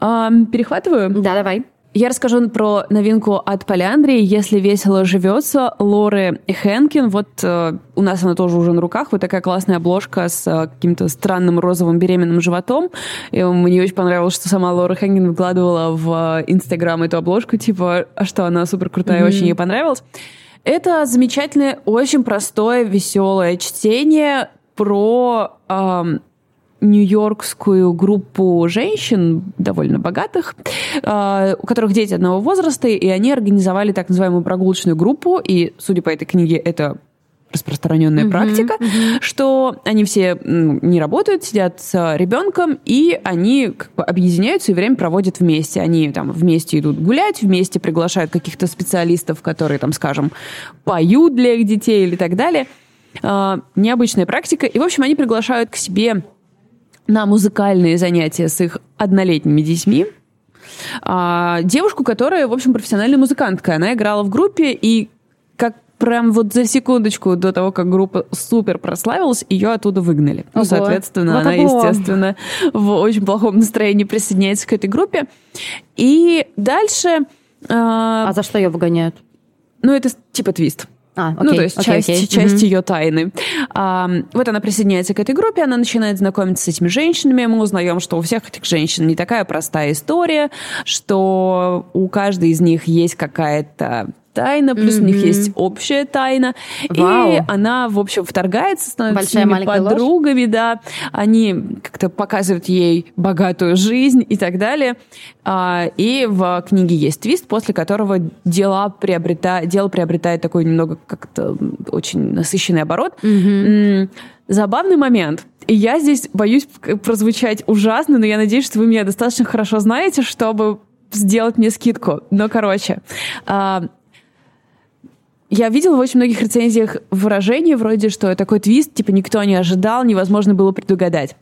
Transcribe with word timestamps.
Перехватываю? 0.02 1.10
Да, 1.10 1.34
давай. 1.34 1.64
Я 1.94 2.10
расскажу 2.10 2.50
про 2.50 2.84
новинку 2.90 3.36
от 3.36 3.66
Поляндрии 3.66 4.22
«Если 4.22 4.60
весело 4.60 5.06
живется» 5.06 5.74
Лоры 5.80 6.42
Хенкин. 6.46 7.08
Вот 7.08 7.30
э, 7.42 7.78
у 7.96 8.02
нас 8.02 8.22
она 8.22 8.36
тоже 8.36 8.58
уже 8.58 8.74
на 8.74 8.82
руках. 8.82 9.14
Вот 9.14 9.22
такая 9.22 9.40
классная 9.40 9.78
обложка 9.78 10.28
с 10.28 10.46
э, 10.46 10.68
каким-то 10.68 11.08
странным 11.08 11.58
розовым 11.58 11.98
беременным 11.98 12.42
животом. 12.42 12.90
И 13.32 13.42
мне 13.42 13.82
очень 13.82 13.96
понравилось, 13.96 14.36
что 14.36 14.50
сама 14.50 14.74
Лора 14.74 14.96
Хенкин 14.96 15.30
выкладывала 15.30 15.96
в 15.96 16.44
Инстаграм 16.48 17.02
эту 17.02 17.16
обложку. 17.16 17.56
Типа, 17.56 18.08
а 18.14 18.26
что, 18.26 18.46
она 18.46 18.66
супер 18.66 18.90
крутая, 18.90 19.22
mm-hmm. 19.22 19.28
очень 19.28 19.46
ей 19.46 19.56
понравилась. 19.56 20.04
Это 20.66 21.06
замечательное, 21.06 21.80
очень 21.86 22.26
простое, 22.26 22.84
веселое 22.84 23.56
чтение 23.56 24.50
про 24.76 25.58
эм, 25.70 26.22
нью-йоркскую 26.82 27.94
группу 27.94 28.66
женщин, 28.68 29.44
довольно 29.58 30.00
богатых, 30.00 30.56
э, 31.02 31.56
у 31.58 31.66
которых 31.66 31.94
дети 31.94 32.14
одного 32.14 32.40
возраста, 32.40 32.88
и 32.88 33.08
они 33.08 33.32
организовали 33.32 33.92
так 33.92 34.10
называемую 34.10 34.44
прогулочную 34.44 34.96
группу, 34.96 35.40
и, 35.40 35.74
судя 35.78 36.02
по 36.02 36.10
этой 36.10 36.26
книге, 36.26 36.58
это 36.58 36.98
распространенная 37.52 38.26
mm-hmm, 38.26 38.30
практика, 38.30 38.74
mm-hmm. 38.80 39.18
что 39.22 39.82
они 39.86 40.04
все 40.04 40.38
не 40.44 41.00
работают, 41.00 41.46
сидят 41.46 41.80
с 41.80 42.16
ребенком, 42.18 42.80
и 42.84 43.18
они 43.24 43.70
как 43.70 43.92
бы 43.96 44.04
объединяются 44.04 44.72
и 44.72 44.76
время 44.76 44.98
проводят 44.98 45.40
вместе. 45.40 45.80
Они 45.80 46.12
там 46.12 46.32
вместе 46.32 46.80
идут 46.80 47.00
гулять, 47.00 47.42
вместе 47.42 47.80
приглашают 47.80 48.32
каких-то 48.32 48.68
специалистов, 48.68 49.42
которые 49.42 49.80
там, 49.80 49.94
скажем, 49.94 50.32
поют 50.84 51.34
для 51.36 51.54
их 51.54 51.66
детей 51.66 52.06
или 52.06 52.18
так 52.18 52.36
далее. 52.36 52.68
А, 53.22 53.60
необычная 53.76 54.26
практика. 54.26 54.66
И, 54.66 54.80
в 54.80 54.84
общем, 54.84 55.04
они 55.04 55.16
приглашают 55.16 55.70
к 55.70 55.76
себе 55.76 56.24
на 57.08 57.26
музыкальные 57.26 57.98
занятия 57.98 58.48
с 58.48 58.60
их 58.62 58.80
однолетними 58.98 59.62
детьми. 59.62 60.08
А, 61.02 61.62
девушку, 61.64 62.04
которая, 62.04 62.48
в 62.48 62.54
общем, 62.54 62.74
профессиональная 62.74 63.18
музыкантка. 63.18 63.76
Она 63.76 63.94
играла 63.94 64.24
в 64.24 64.30
группе, 64.30 64.72
и 64.72 65.10
как 65.56 65.76
прям 65.98 66.32
вот 66.32 66.54
за 66.54 66.66
секундочку 66.66 67.36
до 67.36 67.54
того, 67.54 67.72
как 67.72 67.90
группа 67.90 68.26
супер 68.32 68.78
прославилась, 68.78 69.46
ее 69.50 69.70
оттуда 69.70 70.02
выгнали. 70.02 70.46
Ну, 70.54 70.62
Ого. 70.62 70.64
Ну, 70.64 70.66
соответственно, 70.66 71.34
вот 71.34 71.42
она, 71.42 71.54
естественно, 71.54 72.36
в 72.74 72.90
очень 72.92 73.26
плохом 73.26 73.58
настроении 73.58 74.04
присоединяется 74.04 74.68
к 74.68 74.74
этой 74.74 74.88
группе. 74.88 75.26
И 75.96 76.48
дальше... 76.58 77.20
Э, 77.68 77.68
а 77.70 78.32
за 78.34 78.44
что 78.44 78.58
ее 78.58 78.70
выгоняют? 78.70 79.16
Ну, 79.82 79.94
это 79.94 80.10
типа 80.32 80.52
твист. 80.52 80.88
А, 81.16 81.30
окей, 81.30 81.44
ну, 81.44 81.56
то 81.56 81.62
есть 81.64 81.78
окей, 81.78 81.94
часть, 81.94 82.10
окей. 82.10 82.28
часть 82.28 82.56
mm-hmm. 82.56 82.66
ее 82.66 82.82
тайны. 82.82 83.32
А, 83.70 84.10
вот 84.34 84.48
она 84.48 84.60
присоединяется 84.60 85.14
к 85.14 85.20
этой 85.20 85.34
группе, 85.34 85.64
она 85.64 85.78
начинает 85.78 86.18
знакомиться 86.18 86.66
с 86.66 86.68
этими 86.68 86.88
женщинами. 86.88 87.46
Мы 87.46 87.60
узнаем, 87.60 88.00
что 88.00 88.18
у 88.18 88.22
всех 88.22 88.48
этих 88.48 88.66
женщин 88.66 89.08
не 89.08 89.16
такая 89.16 89.46
простая 89.46 89.92
история, 89.94 90.50
что 90.84 91.90
у 91.94 92.08
каждой 92.10 92.50
из 92.50 92.62
них 92.62 92.86
есть 92.86 93.16
какая-то 93.16 94.10
тайна, 94.36 94.76
плюс 94.76 94.96
mm-hmm. 94.96 95.02
у 95.02 95.06
них 95.06 95.26
есть 95.26 95.52
общая 95.56 96.06
тайна. 96.06 96.54
Вау. 96.90 97.32
И 97.34 97.42
она, 97.48 97.90
в 97.90 98.00
общем, 98.00 98.24
вторгается, 98.24 98.92
становится 98.92 99.40
Большая, 99.40 99.64
с 99.64 99.66
подругами, 99.66 100.42
ложь. 100.42 100.52
да. 100.52 100.82
Они 101.12 101.56
как-то 101.82 102.10
показывают 102.10 102.66
ей 102.66 103.12
богатую 103.16 103.76
жизнь 103.76 104.24
и 104.28 104.38
так 104.38 104.60
далее. 104.60 104.98
А, 105.44 105.86
и 105.98 106.28
в 106.30 106.64
книге 106.68 106.96
есть 106.96 107.22
твист, 107.22 107.48
после 107.48 107.74
которого 107.74 108.20
дела 108.44 108.90
приобрета... 108.90 109.62
дело 109.66 109.88
приобретает 109.88 110.42
такой 110.42 110.66
немного 110.66 111.00
как-то 111.08 111.58
очень 111.90 112.34
насыщенный 112.34 112.82
оборот. 112.82 113.14
Mm-hmm. 113.24 114.10
Забавный 114.48 114.98
момент. 114.98 115.46
И 115.68 115.74
я 115.74 116.00
здесь 116.00 116.30
боюсь 116.34 116.68
прозвучать 117.04 117.64
ужасно, 117.66 118.20
но 118.20 118.26
я 118.26 118.38
надеюсь, 118.38 118.66
что 118.66 118.80
вы 118.80 118.86
меня 118.86 119.04
достаточно 119.04 119.46
хорошо 119.46 119.80
знаете, 119.80 120.22
чтобы 120.22 120.80
сделать 121.12 121.58
мне 121.58 121.70
скидку. 121.70 122.22
Но, 122.30 122.50
короче, 122.50 123.00
а, 123.46 123.86
я 125.56 125.70
видела 125.70 125.96
в 125.96 126.00
очень 126.00 126.20
многих 126.20 126.42
рецензиях 126.42 126.98
выражение 127.12 127.78
вроде, 127.78 128.10
что 128.10 128.36
такой 128.36 128.60
твист, 128.60 128.94
типа, 128.94 129.12
никто 129.12 129.44
не 129.44 129.56
ожидал, 129.56 130.04
невозможно 130.04 130.54
было 130.54 130.72
предугадать. 130.72 131.36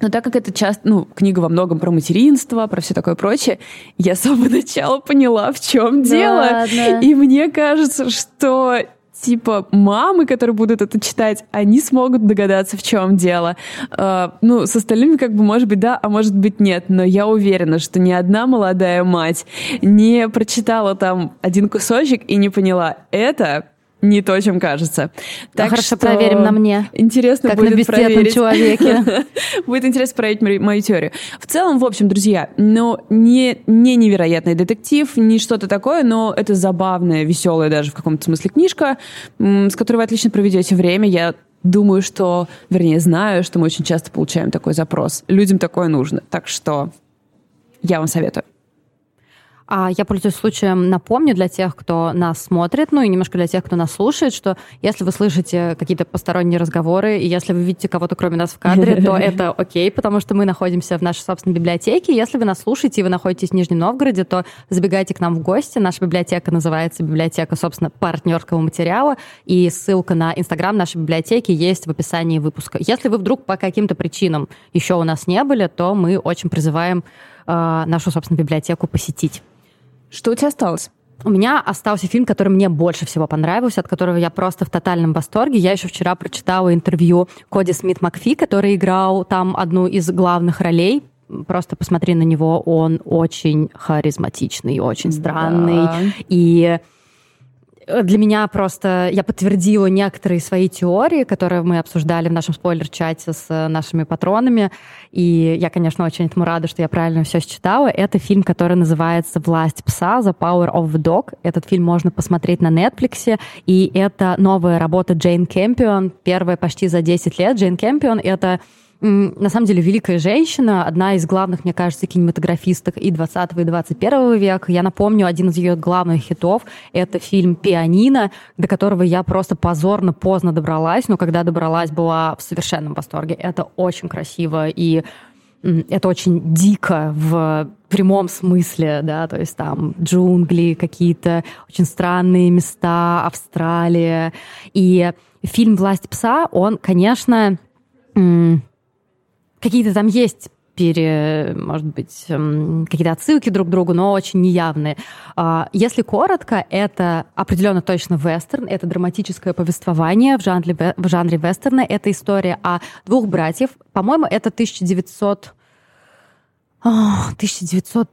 Но 0.00 0.08
так 0.10 0.24
как 0.24 0.36
это 0.36 0.52
часто, 0.52 0.86
ну, 0.86 1.04
книга 1.14 1.40
во 1.40 1.48
многом 1.48 1.78
про 1.78 1.90
материнство, 1.90 2.66
про 2.66 2.80
все 2.80 2.92
такое 2.92 3.14
прочее, 3.14 3.58
я 3.98 4.14
с 4.14 4.20
самого 4.20 4.48
начала 4.50 4.98
поняла, 4.98 5.52
в 5.52 5.60
чем 5.60 6.02
да 6.02 6.08
дело. 6.08 6.40
Ладно. 6.40 7.00
И 7.00 7.14
мне 7.14 7.50
кажется, 7.50 8.10
что 8.10 8.80
типа 9.20 9.66
мамы, 9.70 10.26
которые 10.26 10.54
будут 10.54 10.82
это 10.82 11.00
читать, 11.00 11.44
они 11.50 11.80
смогут 11.80 12.26
догадаться, 12.26 12.76
в 12.76 12.82
чем 12.82 13.16
дело. 13.16 13.56
Uh, 13.90 14.32
ну, 14.40 14.66
с 14.66 14.76
остальными 14.76 15.16
как 15.16 15.34
бы 15.34 15.42
может 15.42 15.68
быть 15.68 15.80
да, 15.80 15.98
а 16.00 16.08
может 16.08 16.36
быть 16.36 16.60
нет, 16.60 16.84
но 16.88 17.02
я 17.02 17.26
уверена, 17.26 17.78
что 17.78 17.98
ни 17.98 18.12
одна 18.12 18.46
молодая 18.46 19.04
мать 19.04 19.46
не 19.82 20.28
прочитала 20.28 20.94
там 20.94 21.36
один 21.42 21.68
кусочек 21.68 22.22
и 22.28 22.36
не 22.36 22.48
поняла, 22.48 22.98
это 23.10 23.66
не 24.02 24.22
то, 24.22 24.38
чем 24.40 24.60
кажется. 24.60 25.10
Ну, 25.14 25.50
так 25.54 25.70
хорошо, 25.70 25.86
что 25.86 25.96
проверим 25.96 26.42
на 26.42 26.52
мне. 26.52 26.88
Интересно 26.92 27.50
как 27.50 27.58
будет 27.58 27.78
на 27.78 27.84
проверить. 27.84 28.34
человеке. 28.34 29.02
будет 29.66 29.84
интересно 29.84 30.16
проверить 30.16 30.60
мою 30.60 30.80
теорию. 30.82 31.12
В 31.40 31.46
целом, 31.46 31.78
в 31.78 31.84
общем, 31.84 32.08
друзья, 32.08 32.50
ну, 32.56 32.98
не, 33.08 33.58
не 33.66 33.96
невероятный 33.96 34.54
детектив, 34.54 35.16
не 35.16 35.38
что-то 35.38 35.66
такое, 35.66 36.02
но 36.02 36.32
это 36.36 36.54
забавная, 36.54 37.24
веселая 37.24 37.70
даже 37.70 37.90
в 37.90 37.94
каком-то 37.94 38.24
смысле 38.24 38.50
книжка, 38.50 38.98
с 39.38 39.74
которой 39.74 39.98
вы 39.98 40.02
отлично 40.04 40.30
проведете 40.30 40.74
время. 40.74 41.08
Я 41.08 41.34
думаю, 41.62 42.02
что, 42.02 42.48
вернее, 42.70 43.00
знаю, 43.00 43.42
что 43.44 43.58
мы 43.58 43.66
очень 43.66 43.84
часто 43.84 44.10
получаем 44.10 44.50
такой 44.50 44.74
запрос. 44.74 45.24
Людям 45.26 45.58
такое 45.58 45.88
нужно. 45.88 46.22
Так 46.30 46.48
что 46.48 46.90
я 47.82 47.98
вам 47.98 48.08
советую. 48.08 48.44
А 49.68 49.90
я 49.96 50.04
пользуюсь 50.04 50.36
случаем, 50.36 50.90
напомню 50.90 51.34
для 51.34 51.48
тех, 51.48 51.74
кто 51.74 52.12
нас 52.12 52.44
смотрит, 52.44 52.92
ну 52.92 53.02
и 53.02 53.08
немножко 53.08 53.36
для 53.36 53.48
тех, 53.48 53.64
кто 53.64 53.74
нас 53.74 53.90
слушает, 53.90 54.32
что 54.32 54.56
если 54.80 55.02
вы 55.02 55.10
слышите 55.10 55.74
какие-то 55.76 56.04
посторонние 56.04 56.60
разговоры, 56.60 57.18
и 57.18 57.26
если 57.26 57.52
вы 57.52 57.62
видите 57.62 57.88
кого-то 57.88 58.14
кроме 58.14 58.36
нас 58.36 58.50
в 58.52 58.60
кадре, 58.60 59.02
то 59.02 59.16
это 59.16 59.50
окей, 59.50 59.90
потому 59.90 60.20
что 60.20 60.34
мы 60.34 60.44
находимся 60.44 60.96
в 60.96 61.02
нашей 61.02 61.22
собственной 61.22 61.54
библиотеке. 61.54 62.14
Если 62.14 62.38
вы 62.38 62.44
нас 62.44 62.60
слушаете 62.60 63.00
и 63.00 63.04
вы 63.04 63.10
находитесь 63.10 63.48
в 63.50 63.54
Нижнем 63.54 63.78
Новгороде, 63.78 64.22
то 64.22 64.44
забегайте 64.70 65.14
к 65.14 65.20
нам 65.20 65.34
в 65.34 65.40
гости. 65.40 65.80
Наша 65.80 66.00
библиотека 66.04 66.52
называется 66.52 67.02
библиотека, 67.02 67.56
собственно, 67.56 67.90
партнерского 67.90 68.60
материала, 68.60 69.16
и 69.46 69.68
ссылка 69.70 70.14
на 70.14 70.32
Инстаграм 70.32 70.76
нашей 70.76 70.98
библиотеки 70.98 71.50
есть 71.50 71.88
в 71.88 71.90
описании 71.90 72.38
выпуска. 72.38 72.78
Если 72.80 73.08
вы 73.08 73.18
вдруг 73.18 73.44
по 73.44 73.56
каким-то 73.56 73.96
причинам 73.96 74.48
еще 74.72 74.94
у 74.94 75.02
нас 75.02 75.26
не 75.26 75.42
были, 75.42 75.66
то 75.66 75.92
мы 75.96 76.18
очень 76.18 76.50
призываем 76.50 77.02
э, 77.48 77.84
нашу, 77.86 78.12
собственно, 78.12 78.38
библиотеку 78.38 78.86
посетить. 78.86 79.42
Что 80.10 80.32
у 80.32 80.34
тебя 80.34 80.48
осталось? 80.48 80.90
У 81.24 81.30
меня 81.30 81.60
остался 81.60 82.06
фильм, 82.06 82.26
который 82.26 82.48
мне 82.48 82.68
больше 82.68 83.06
всего 83.06 83.26
понравился, 83.26 83.80
от 83.80 83.88
которого 83.88 84.16
я 84.16 84.30
просто 84.30 84.64
в 84.64 84.70
тотальном 84.70 85.12
восторге. 85.12 85.58
Я 85.58 85.72
еще 85.72 85.88
вчера 85.88 86.14
прочитала 86.14 86.72
интервью 86.72 87.28
Коди 87.50 87.72
Смит 87.72 88.02
Макфи, 88.02 88.34
который 88.34 88.74
играл 88.74 89.24
там 89.24 89.56
одну 89.56 89.86
из 89.86 90.10
главных 90.10 90.60
ролей. 90.60 91.02
Просто 91.46 91.74
посмотри 91.74 92.14
на 92.14 92.22
него, 92.22 92.60
он 92.60 93.00
очень 93.04 93.70
харизматичный, 93.74 94.78
очень 94.78 95.10
странный. 95.10 95.86
Да. 95.86 96.00
И 96.28 96.78
для 97.86 98.18
меня 98.18 98.46
просто 98.48 99.08
я 99.12 99.22
подтвердила 99.22 99.86
некоторые 99.86 100.40
свои 100.40 100.68
теории, 100.68 101.22
которые 101.22 101.62
мы 101.62 101.78
обсуждали 101.78 102.28
в 102.28 102.32
нашем 102.32 102.54
спойлер-чате 102.54 103.32
с 103.32 103.46
э, 103.48 103.68
нашими 103.68 104.02
патронами. 104.02 104.72
И 105.12 105.56
я, 105.60 105.70
конечно, 105.70 106.04
очень 106.04 106.26
этому 106.26 106.44
рада, 106.44 106.66
что 106.66 106.82
я 106.82 106.88
правильно 106.88 107.22
все 107.22 107.38
считала. 107.38 107.86
Это 107.88 108.18
фильм, 108.18 108.42
который 108.42 108.76
называется 108.76 109.40
«Власть 109.40 109.84
пса» 109.84 110.18
«The 110.18 110.34
Power 110.36 110.72
of 110.72 110.92
the 110.92 111.00
Dog». 111.00 111.34
Этот 111.44 111.66
фильм 111.66 111.84
можно 111.84 112.10
посмотреть 112.10 112.60
на 112.60 112.68
Netflix. 112.68 113.38
И 113.66 113.90
это 113.94 114.34
новая 114.38 114.80
работа 114.80 115.14
Джейн 115.14 115.46
Кэмпион, 115.46 116.12
первая 116.24 116.56
почти 116.56 116.88
за 116.88 117.02
10 117.02 117.38
лет. 117.38 117.56
Джейн 117.56 117.76
Кэмпион— 117.76 118.18
это 118.24 118.60
на 119.06 119.48
самом 119.48 119.66
деле 119.66 119.82
великая 119.82 120.18
женщина, 120.18 120.84
одна 120.84 121.14
из 121.14 121.26
главных, 121.26 121.64
мне 121.64 121.72
кажется, 121.72 122.06
кинематографисток 122.06 122.96
и 122.96 123.10
20 123.10 123.52
и 123.52 123.64
21 123.64 124.36
века. 124.38 124.72
Я 124.72 124.82
напомню, 124.82 125.26
один 125.26 125.50
из 125.50 125.56
ее 125.56 125.76
главных 125.76 126.22
хитов— 126.22 126.62
это 126.92 127.18
фильм 127.18 127.54
«Пианино», 127.54 128.30
до 128.56 128.68
которого 128.68 129.02
я 129.02 129.22
просто 129.22 129.56
позорно 129.56 130.12
поздно 130.12 130.52
добралась, 130.52 131.08
но 131.08 131.16
когда 131.16 131.42
добралась, 131.42 131.90
была 131.90 132.36
в 132.36 132.42
совершенном 132.42 132.94
восторге. 132.94 133.34
Это 133.34 133.68
очень 133.76 134.08
красиво 134.08 134.68
и 134.68 135.02
это 135.62 136.08
очень 136.08 136.54
дико 136.54 137.12
в 137.16 137.68
прямом 137.88 138.28
смысле, 138.28 139.00
да, 139.02 139.26
то 139.26 139.38
есть 139.38 139.56
там 139.56 139.94
джунгли, 140.00 140.74
какие-то 140.74 141.44
очень 141.68 141.84
странные 141.84 142.50
места, 142.50 143.26
Австралия. 143.26 144.32
И 144.74 145.10
фильм 145.42 145.76
«Власть 145.76 146.08
пса», 146.08 146.46
он, 146.52 146.78
конечно, 146.78 147.58
какие-то 149.60 149.94
там 149.94 150.06
есть 150.06 150.50
пере, 150.76 151.54
может 151.56 151.86
быть, 151.86 152.26
эм, 152.28 152.86
какие-то 152.88 153.12
отсылки 153.12 153.48
друг 153.48 153.68
к 153.68 153.70
другу, 153.70 153.94
но 153.94 154.12
очень 154.12 154.42
неявные. 154.42 154.96
А, 155.34 155.68
если 155.72 156.02
коротко, 156.02 156.64
это 156.70 157.24
определенно 157.34 157.80
точно 157.80 158.14
вестерн, 158.14 158.66
это 158.68 158.86
драматическое 158.86 159.54
повествование 159.54 160.36
в 160.36 160.42
жанре, 160.42 160.94
в 160.96 161.08
жанре 161.08 161.38
вестерна, 161.38 161.80
это 161.80 162.10
история 162.10 162.58
о 162.62 162.80
двух 163.06 163.26
братьев. 163.26 163.70
По-моему, 163.92 164.26
это 164.26 164.50
1900 164.50 165.54
1900 166.82 168.10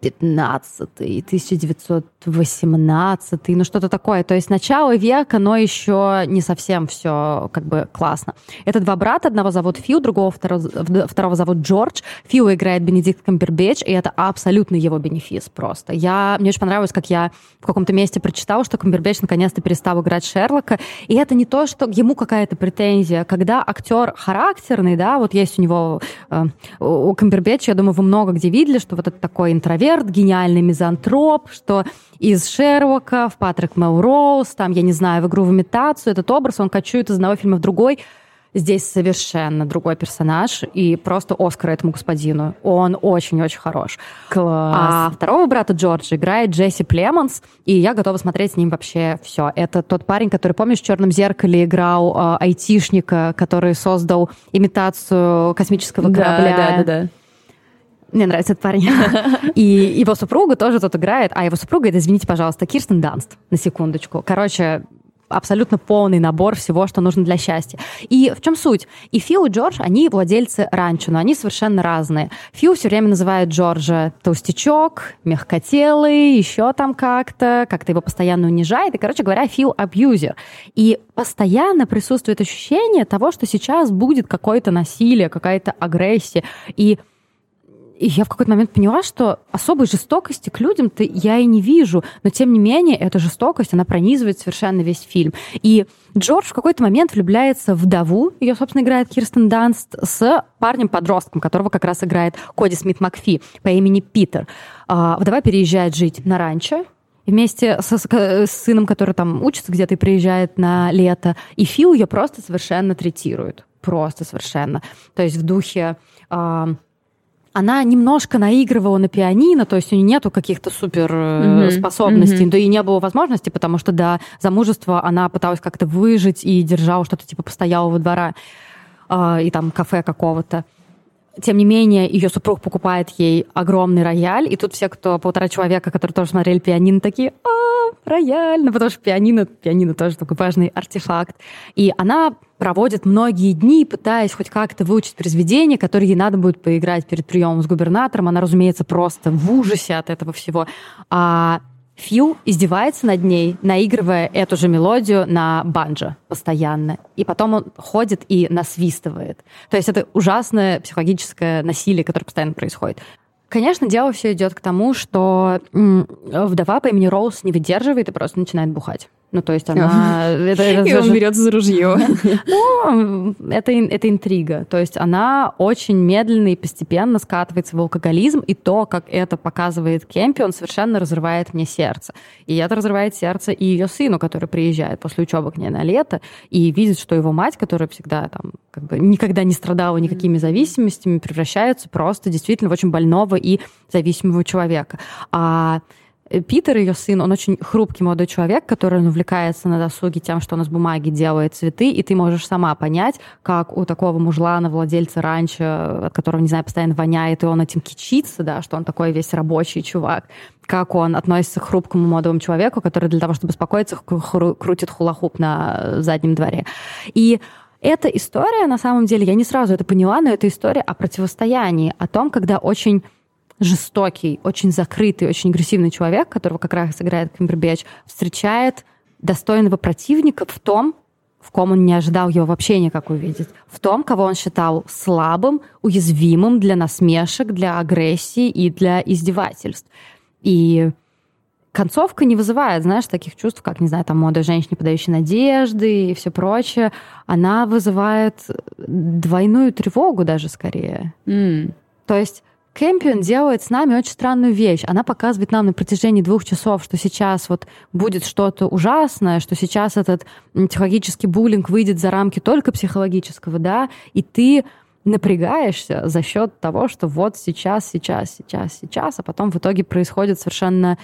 15 0.00 1.00
1918 1.00 3.48
ну 3.48 3.64
что-то 3.64 3.88
такое. 3.88 4.22
То 4.22 4.34
есть 4.34 4.50
начало 4.50 4.96
века, 4.96 5.38
но 5.38 5.56
еще 5.56 6.24
не 6.26 6.40
совсем 6.40 6.86
все 6.86 7.50
как 7.52 7.64
бы 7.64 7.88
классно. 7.92 8.34
Это 8.64 8.80
два 8.80 8.96
брата, 8.96 9.28
одного 9.28 9.50
зовут 9.50 9.78
Фил, 9.78 10.00
другого 10.00 10.30
второго, 10.30 11.06
второго 11.06 11.34
зовут 11.34 11.58
Джордж. 11.58 12.02
Фил 12.26 12.52
играет 12.52 12.82
Бенедикт 12.82 13.24
Камбербэтч, 13.24 13.82
и 13.82 13.92
это 13.92 14.10
абсолютно 14.10 14.76
его 14.76 14.98
бенефис 14.98 15.48
просто. 15.48 15.92
Я, 15.92 16.36
мне 16.38 16.50
очень 16.50 16.60
понравилось, 16.60 16.92
как 16.92 17.10
я 17.10 17.32
в 17.60 17.66
каком-то 17.66 17.92
месте 17.92 18.20
прочитала, 18.20 18.64
что 18.64 18.78
Камбербэтч 18.78 19.22
наконец-то 19.22 19.60
перестал 19.60 20.00
играть 20.02 20.24
Шерлока. 20.24 20.78
И 21.08 21.14
это 21.14 21.34
не 21.34 21.44
то, 21.44 21.66
что 21.66 21.86
ему 21.86 22.14
какая-то 22.14 22.56
претензия. 22.56 23.24
Когда 23.24 23.62
актер 23.66 24.14
характерный, 24.16 24.96
да, 24.96 25.18
вот 25.18 25.34
есть 25.34 25.58
у 25.58 25.62
него, 25.62 26.00
э, 26.30 26.44
у 26.78 27.14
Камбербэтча, 27.14 27.72
я 27.72 27.74
думаю, 27.74 27.94
вы 27.94 28.02
много 28.02 28.32
где 28.32 28.50
видели, 28.50 28.78
что 28.78 28.96
вот 28.96 29.08
это 29.08 29.18
такой 29.18 29.52
интроверт, 29.52 29.87
экстраверт, 29.88 30.10
гениальный 30.10 30.60
мизантроп, 30.60 31.50
что 31.50 31.84
из 32.18 32.48
Шерлока 32.48 33.28
в 33.28 33.36
Патрик 33.36 33.76
Мелроуз, 33.76 34.48
там, 34.48 34.72
я 34.72 34.82
не 34.82 34.92
знаю, 34.92 35.22
в 35.22 35.28
игру 35.28 35.44
в 35.44 35.50
имитацию, 35.50 36.12
этот 36.12 36.30
образ, 36.30 36.60
он 36.60 36.68
кочует 36.68 37.10
из 37.10 37.14
одного 37.14 37.36
фильма 37.36 37.56
в 37.56 37.60
другой. 37.60 37.98
Здесь 38.54 38.90
совершенно 38.90 39.66
другой 39.66 39.94
персонаж, 39.94 40.62
и 40.72 40.96
просто 40.96 41.36
Оскар 41.38 41.70
этому 41.70 41.92
господину. 41.92 42.54
Он 42.62 42.96
очень-очень 43.00 43.58
хорош. 43.58 43.98
Класс. 44.30 44.76
А 44.78 45.10
второго 45.14 45.46
брата 45.46 45.74
Джорджа 45.74 46.16
играет 46.16 46.50
Джесси 46.50 46.82
Племонс, 46.82 47.42
и 47.66 47.74
я 47.74 47.92
готова 47.92 48.16
смотреть 48.16 48.52
с 48.52 48.56
ним 48.56 48.70
вообще 48.70 49.18
все. 49.22 49.52
Это 49.54 49.82
тот 49.82 50.06
парень, 50.06 50.30
который, 50.30 50.54
помнишь, 50.54 50.80
в 50.80 50.84
«Черном 50.84 51.12
зеркале» 51.12 51.64
играл 51.64 52.16
э, 52.16 52.36
айтишника, 52.40 53.34
который 53.36 53.74
создал 53.74 54.30
имитацию 54.52 55.54
космического 55.54 56.04
корабля. 56.10 56.56
Да, 56.56 56.70
да, 56.70 56.76
да. 56.76 57.02
да. 57.02 57.08
Мне 58.12 58.26
нравится 58.26 58.52
этот 58.52 58.62
парень. 58.62 58.88
И 59.54 59.62
его 59.62 60.14
супруга 60.14 60.56
тоже 60.56 60.80
тут 60.80 60.96
играет. 60.96 61.32
А 61.34 61.44
его 61.44 61.56
супруга, 61.56 61.88
это, 61.88 61.98
извините, 61.98 62.26
пожалуйста, 62.26 62.66
Кирстен 62.66 63.00
Данст, 63.00 63.36
на 63.50 63.58
секундочку. 63.58 64.22
Короче, 64.26 64.84
абсолютно 65.28 65.78
полный 65.78 66.18
набор 66.18 66.56
всего, 66.56 66.86
что 66.86 67.00
нужно 67.00 67.24
для 67.24 67.36
счастья. 67.36 67.78
И 68.08 68.32
в 68.36 68.40
чем 68.40 68.56
суть? 68.56 68.88
И 69.10 69.18
Фил 69.18 69.46
и 69.46 69.50
Джордж, 69.50 69.76
они 69.78 70.08
владельцы 70.08 70.68
ранчо, 70.70 71.12
но 71.12 71.18
они 71.18 71.34
совершенно 71.34 71.82
разные. 71.82 72.30
Фил 72.52 72.74
все 72.74 72.88
время 72.88 73.08
называет 73.08 73.50
Джорджа 73.50 74.12
толстячок, 74.22 75.14
мягкотелый, 75.24 76.36
еще 76.36 76.72
там 76.72 76.94
как-то, 76.94 77.66
как-то 77.68 77.92
его 77.92 78.00
постоянно 78.00 78.48
унижает. 78.48 78.94
И, 78.94 78.98
короче 78.98 79.22
говоря, 79.22 79.46
Фил 79.46 79.74
абьюзер. 79.76 80.34
И 80.74 80.98
постоянно 81.14 81.86
присутствует 81.86 82.40
ощущение 82.40 83.04
того, 83.04 83.32
что 83.32 83.46
сейчас 83.46 83.90
будет 83.90 84.26
какое-то 84.26 84.70
насилие, 84.70 85.28
какая-то 85.28 85.72
агрессия. 85.78 86.44
И 86.76 86.98
и 87.98 88.06
я 88.06 88.24
в 88.24 88.28
какой-то 88.28 88.50
момент 88.50 88.70
поняла, 88.70 89.02
что 89.02 89.40
особой 89.50 89.86
жестокости 89.86 90.50
к 90.50 90.60
людям-то 90.60 91.02
я 91.02 91.38
и 91.38 91.46
не 91.46 91.60
вижу. 91.60 92.04
Но, 92.22 92.30
тем 92.30 92.52
не 92.52 92.58
менее, 92.58 92.96
эта 92.96 93.18
жестокость, 93.18 93.74
она 93.74 93.84
пронизывает 93.84 94.38
совершенно 94.38 94.82
весь 94.82 95.00
фильм. 95.00 95.32
И 95.54 95.86
Джордж 96.16 96.46
в 96.46 96.52
какой-то 96.52 96.82
момент 96.82 97.12
влюбляется 97.12 97.74
в 97.74 97.80
вдову, 97.80 98.32
ее, 98.40 98.54
собственно, 98.54 98.82
играет 98.82 99.08
Кирстен 99.08 99.48
Данст, 99.48 99.96
с 100.00 100.44
парнем-подростком, 100.60 101.40
которого 101.40 101.70
как 101.70 101.84
раз 101.84 102.04
играет 102.04 102.36
Коди 102.56 102.76
Смит 102.76 103.00
Макфи 103.00 103.42
по 103.62 103.68
имени 103.68 104.00
Питер. 104.00 104.46
А, 104.86 105.18
вдова 105.18 105.40
переезжает 105.40 105.96
жить 105.96 106.24
на 106.24 106.38
ранчо, 106.38 106.84
вместе 107.26 107.82
со, 107.82 107.98
с 107.98 108.50
сыном, 108.50 108.86
который 108.86 109.14
там 109.14 109.42
учится 109.44 109.72
где-то 109.72 109.94
и 109.94 109.96
приезжает 109.98 110.56
на 110.56 110.92
лето. 110.92 111.36
И 111.56 111.64
Фил 111.64 111.92
ее 111.92 112.06
просто 112.06 112.42
совершенно 112.42 112.94
третирует. 112.94 113.66
Просто 113.80 114.24
совершенно. 114.24 114.82
То 115.14 115.22
есть 115.22 115.36
в 115.36 115.42
духе... 115.42 115.96
А, 116.30 116.68
она 117.58 117.82
немножко 117.82 118.38
наигрывала 118.38 118.98
на 118.98 119.08
пианино, 119.08 119.66
то 119.66 119.74
есть 119.74 119.92
у 119.92 119.96
нее 119.96 120.04
нету 120.04 120.30
каких-то 120.30 120.70
супер 120.70 121.12
mm-hmm. 121.12 121.70
способностей, 121.72 122.44
mm-hmm. 122.44 122.50
да 122.50 122.58
и 122.58 122.68
не 122.68 122.80
было 122.84 123.00
возможности, 123.00 123.50
потому 123.50 123.78
что 123.78 123.90
до 123.90 124.20
замужества 124.40 125.04
она 125.04 125.28
пыталась 125.28 125.58
как-то 125.58 125.84
выжить 125.84 126.44
и 126.44 126.62
держала 126.62 127.04
что-то 127.04 127.26
типа 127.26 127.42
постоялого 127.42 127.98
двора 127.98 128.34
э, 129.08 129.42
и 129.42 129.50
там 129.50 129.72
кафе 129.72 130.04
какого-то. 130.04 130.64
Тем 131.42 131.56
не 131.56 131.64
менее, 131.64 132.08
ее 132.08 132.28
супруг 132.28 132.60
покупает 132.60 133.08
ей 133.18 133.44
огромный 133.54 134.04
рояль, 134.04 134.46
и 134.52 134.56
тут 134.56 134.74
все, 134.74 134.88
кто 134.88 135.18
полтора 135.18 135.48
человека, 135.48 135.90
которые 135.90 136.14
тоже 136.14 136.30
смотрели 136.30 136.60
пианино, 136.60 137.00
такие, 137.00 137.32
а, 137.42 137.92
рояль, 138.04 138.62
ну 138.62 138.72
потому 138.72 138.88
что 138.88 139.00
пианино, 139.00 139.46
пианино 139.46 139.94
тоже 139.94 140.16
такой 140.16 140.36
важный 140.36 140.68
артефакт. 140.68 141.34
И 141.74 141.92
она 141.98 142.36
проводит 142.58 143.06
многие 143.06 143.52
дни, 143.52 143.84
пытаясь 143.84 144.32
хоть 144.32 144.50
как-то 144.50 144.84
выучить 144.84 145.14
произведение, 145.14 145.78
которое 145.78 146.06
ей 146.06 146.16
надо 146.16 146.36
будет 146.36 146.60
поиграть 146.60 147.06
перед 147.06 147.26
приемом 147.26 147.62
с 147.62 147.66
губернатором. 147.66 148.28
Она, 148.28 148.40
разумеется, 148.40 148.84
просто 148.84 149.30
в 149.30 149.50
ужасе 149.50 149.94
от 149.94 150.10
этого 150.10 150.32
всего. 150.32 150.66
А 151.08 151.60
Фил 151.94 152.36
издевается 152.44 153.06
над 153.06 153.24
ней, 153.24 153.56
наигрывая 153.62 154.30
эту 154.32 154.56
же 154.56 154.68
мелодию 154.68 155.26
на 155.26 155.62
банджо 155.64 156.16
постоянно. 156.28 156.98
И 157.16 157.24
потом 157.24 157.54
он 157.54 157.66
ходит 157.76 158.24
и 158.28 158.46
насвистывает. 158.50 159.44
То 159.68 159.76
есть 159.76 159.88
это 159.88 160.06
ужасное 160.12 160.80
психологическое 160.80 161.62
насилие, 161.62 162.04
которое 162.04 162.24
постоянно 162.24 162.54
происходит. 162.54 162.98
Конечно, 163.48 163.88
дело 163.88 164.12
все 164.12 164.32
идет 164.32 164.54
к 164.54 164.60
тому, 164.60 164.94
что 164.94 165.60
вдова 165.72 166.80
по 166.80 166.88
имени 166.88 167.06
Роуз 167.06 167.44
не 167.44 167.50
выдерживает 167.50 168.08
и 168.08 168.12
просто 168.12 168.38
начинает 168.38 168.70
бухать. 168.70 169.08
Ну, 169.30 169.42
то 169.42 169.52
есть 169.52 169.68
она... 169.68 170.28
это, 170.30 170.62
это 170.62 170.88
и 170.88 170.94
он 170.94 171.12
берется 171.12 171.42
за 171.42 171.50
ружье. 171.50 171.96
Ну, 172.90 173.34
это, 173.50 173.72
это 173.72 174.08
интрига. 174.08 174.64
То 174.64 174.78
есть 174.78 174.96
она 174.96 175.52
очень 175.58 175.96
медленно 175.96 176.48
и 176.48 176.56
постепенно 176.56 177.18
скатывается 177.18 177.76
в 177.76 177.80
алкоголизм, 177.80 178.40
и 178.40 178.54
то, 178.54 178.86
как 178.86 179.04
это 179.08 179.36
показывает 179.36 180.06
Кемпи, 180.06 180.42
он 180.42 180.52
совершенно 180.52 180.98
разрывает 180.98 181.52
мне 181.52 181.66
сердце. 181.66 182.14
И 182.46 182.56
это 182.56 182.74
разрывает 182.74 183.14
сердце 183.14 183.52
и 183.52 183.64
ее 183.64 183.88
сыну, 183.88 184.18
который 184.18 184.48
приезжает 184.48 185.00
после 185.00 185.24
учебы 185.24 185.52
к 185.52 185.58
ней 185.58 185.70
на 185.70 185.82
лето, 185.82 186.20
и 186.50 186.70
видит, 186.70 186.98
что 186.98 187.14
его 187.14 187.32
мать, 187.32 187.56
которая 187.56 187.88
всегда 187.88 188.28
там 188.28 188.52
как 188.70 188.84
бы 188.84 188.98
никогда 188.98 189.44
не 189.44 189.52
страдала 189.52 189.98
никакими 189.98 190.38
зависимостями, 190.38 191.18
превращается 191.18 191.88
просто 191.88 192.30
действительно 192.30 192.70
в 192.70 192.72
очень 192.72 192.90
больного 192.90 193.36
и 193.36 193.60
зависимого 193.92 194.44
человека. 194.44 194.98
А 195.30 195.80
Питер, 196.46 196.76
ее 196.76 196.94
сын, 196.94 197.20
он 197.20 197.32
очень 197.32 197.56
хрупкий 197.60 198.04
молодой 198.04 198.26
человек, 198.26 198.66
который 198.66 199.00
увлекается 199.06 199.68
на 199.68 199.78
досуге 199.78 200.20
тем, 200.20 200.40
что 200.40 200.56
он 200.56 200.62
из 200.62 200.68
бумаги 200.68 201.10
делает 201.10 201.54
цветы, 201.54 201.90
и 201.90 202.02
ты 202.02 202.14
можешь 202.14 202.46
сама 202.46 202.74
понять, 202.74 203.20
как 203.42 203.76
у 203.76 203.84
такого 203.84 204.18
мужлана, 204.18 204.68
владельца 204.68 205.22
ранчо, 205.22 206.06
от 206.06 206.12
которого, 206.12 206.40
не 206.40 206.48
знаю, 206.48 206.64
постоянно 206.64 206.94
воняет, 206.94 207.42
и 207.42 207.46
он 207.46 207.60
этим 207.60 207.80
кичится, 207.80 208.42
да, 208.42 208.62
что 208.62 208.76
он 208.76 208.84
такой 208.84 209.12
весь 209.12 209.32
рабочий 209.32 209.82
чувак, 209.82 210.24
как 210.66 210.94
он 210.94 211.16
относится 211.16 211.60
к 211.60 211.64
хрупкому 211.64 212.06
молодому 212.06 212.40
человеку, 212.40 212.80
который 212.80 213.08
для 213.08 213.20
того, 213.20 213.32
чтобы 213.34 213.50
успокоиться, 213.50 213.96
крутит 213.96 214.90
хулахуп 214.90 215.38
на 215.38 216.02
заднем 216.02 216.34
дворе. 216.34 216.66
И 217.14 217.40
эта 217.80 218.08
история, 218.08 218.66
на 218.66 218.76
самом 218.76 219.06
деле, 219.06 219.24
я 219.24 219.34
не 219.34 219.44
сразу 219.44 219.72
это 219.72 219.84
поняла, 219.84 220.20
но 220.20 220.30
это 220.30 220.48
история 220.48 220.80
о 220.80 220.94
противостоянии, 220.94 221.94
о 221.98 222.06
том, 222.06 222.30
когда 222.30 222.58
очень 222.58 223.04
жестокий, 223.60 224.40
очень 224.42 224.72
закрытый, 224.72 225.28
очень 225.28 225.50
агрессивный 225.50 225.90
человек, 225.90 226.28
которого 226.28 226.58
как 226.58 226.74
раз 226.74 227.00
играет 227.00 227.32
Кимбербэтч, 227.36 227.84
встречает 228.06 228.84
достойного 229.20 229.76
противника 229.76 230.44
в 230.46 230.58
том, 230.60 230.94
в 231.40 231.50
ком 231.50 231.72
он 231.72 231.84
не 231.84 231.94
ожидал 231.94 232.28
его 232.28 232.46
вообще 232.46 232.78
никак 232.78 233.10
увидеть, 233.10 233.48
в 233.66 233.80
том, 233.80 234.02
кого 234.02 234.24
он 234.24 234.34
считал 234.34 234.84
слабым, 234.88 235.60
уязвимым 235.82 236.60
для 236.60 236.76
насмешек, 236.76 237.48
для 237.48 237.78
агрессии 237.78 238.48
и 238.48 238.70
для 238.70 239.00
издевательств. 239.00 239.88
И 240.42 240.90
концовка 241.72 242.24
не 242.24 242.36
вызывает, 242.36 242.82
знаешь, 242.82 243.06
таких 243.06 243.36
чувств, 243.36 243.62
как, 243.62 243.80
не 243.80 243.88
знаю, 243.88 244.04
там, 244.04 244.18
молодой 244.18 244.42
женщине, 244.42 244.76
подающей 244.76 245.12
надежды 245.12 246.10
и 246.10 246.14
все 246.14 246.30
прочее. 246.30 246.92
Она 247.26 247.66
вызывает 247.66 248.34
двойную 248.76 249.72
тревогу 249.72 250.24
даже 250.24 250.48
скорее. 250.48 251.14
Mm. 251.26 251.72
То 252.06 252.16
есть 252.16 252.42
Кэмпион 252.74 253.22
делает 253.22 253.62
с 253.62 253.70
нами 253.70 253.96
очень 253.96 254.12
странную 254.12 254.52
вещь. 254.52 254.84
Она 254.86 255.02
показывает 255.02 255.50
нам 255.50 255.66
на 255.66 255.72
протяжении 255.72 256.22
двух 256.22 256.44
часов, 256.44 256.84
что 256.84 256.96
сейчас 256.96 257.48
вот 257.48 257.66
будет 257.92 258.24
что-то 258.24 258.66
ужасное, 258.66 259.40
что 259.40 259.56
сейчас 259.56 259.96
этот 259.96 260.24
психологический 260.54 261.26
буллинг 261.26 261.70
выйдет 261.70 261.98
за 261.98 262.10
рамки 262.10 262.38
только 262.38 262.70
психологического, 262.70 263.58
да, 263.58 263.88
и 264.12 264.22
ты 264.22 264.64
напрягаешься 265.04 266.02
за 266.06 266.22
счет 266.22 266.60
того, 266.60 266.88
что 266.88 267.08
вот 267.08 267.36
сейчас, 267.36 267.88
сейчас, 267.88 268.36
сейчас, 268.36 268.78
сейчас, 268.80 269.18
а 269.18 269.22
потом 269.22 269.50
в 269.50 269.56
итоге 269.56 269.82
происходит 269.82 270.38
совершенно 270.38 270.98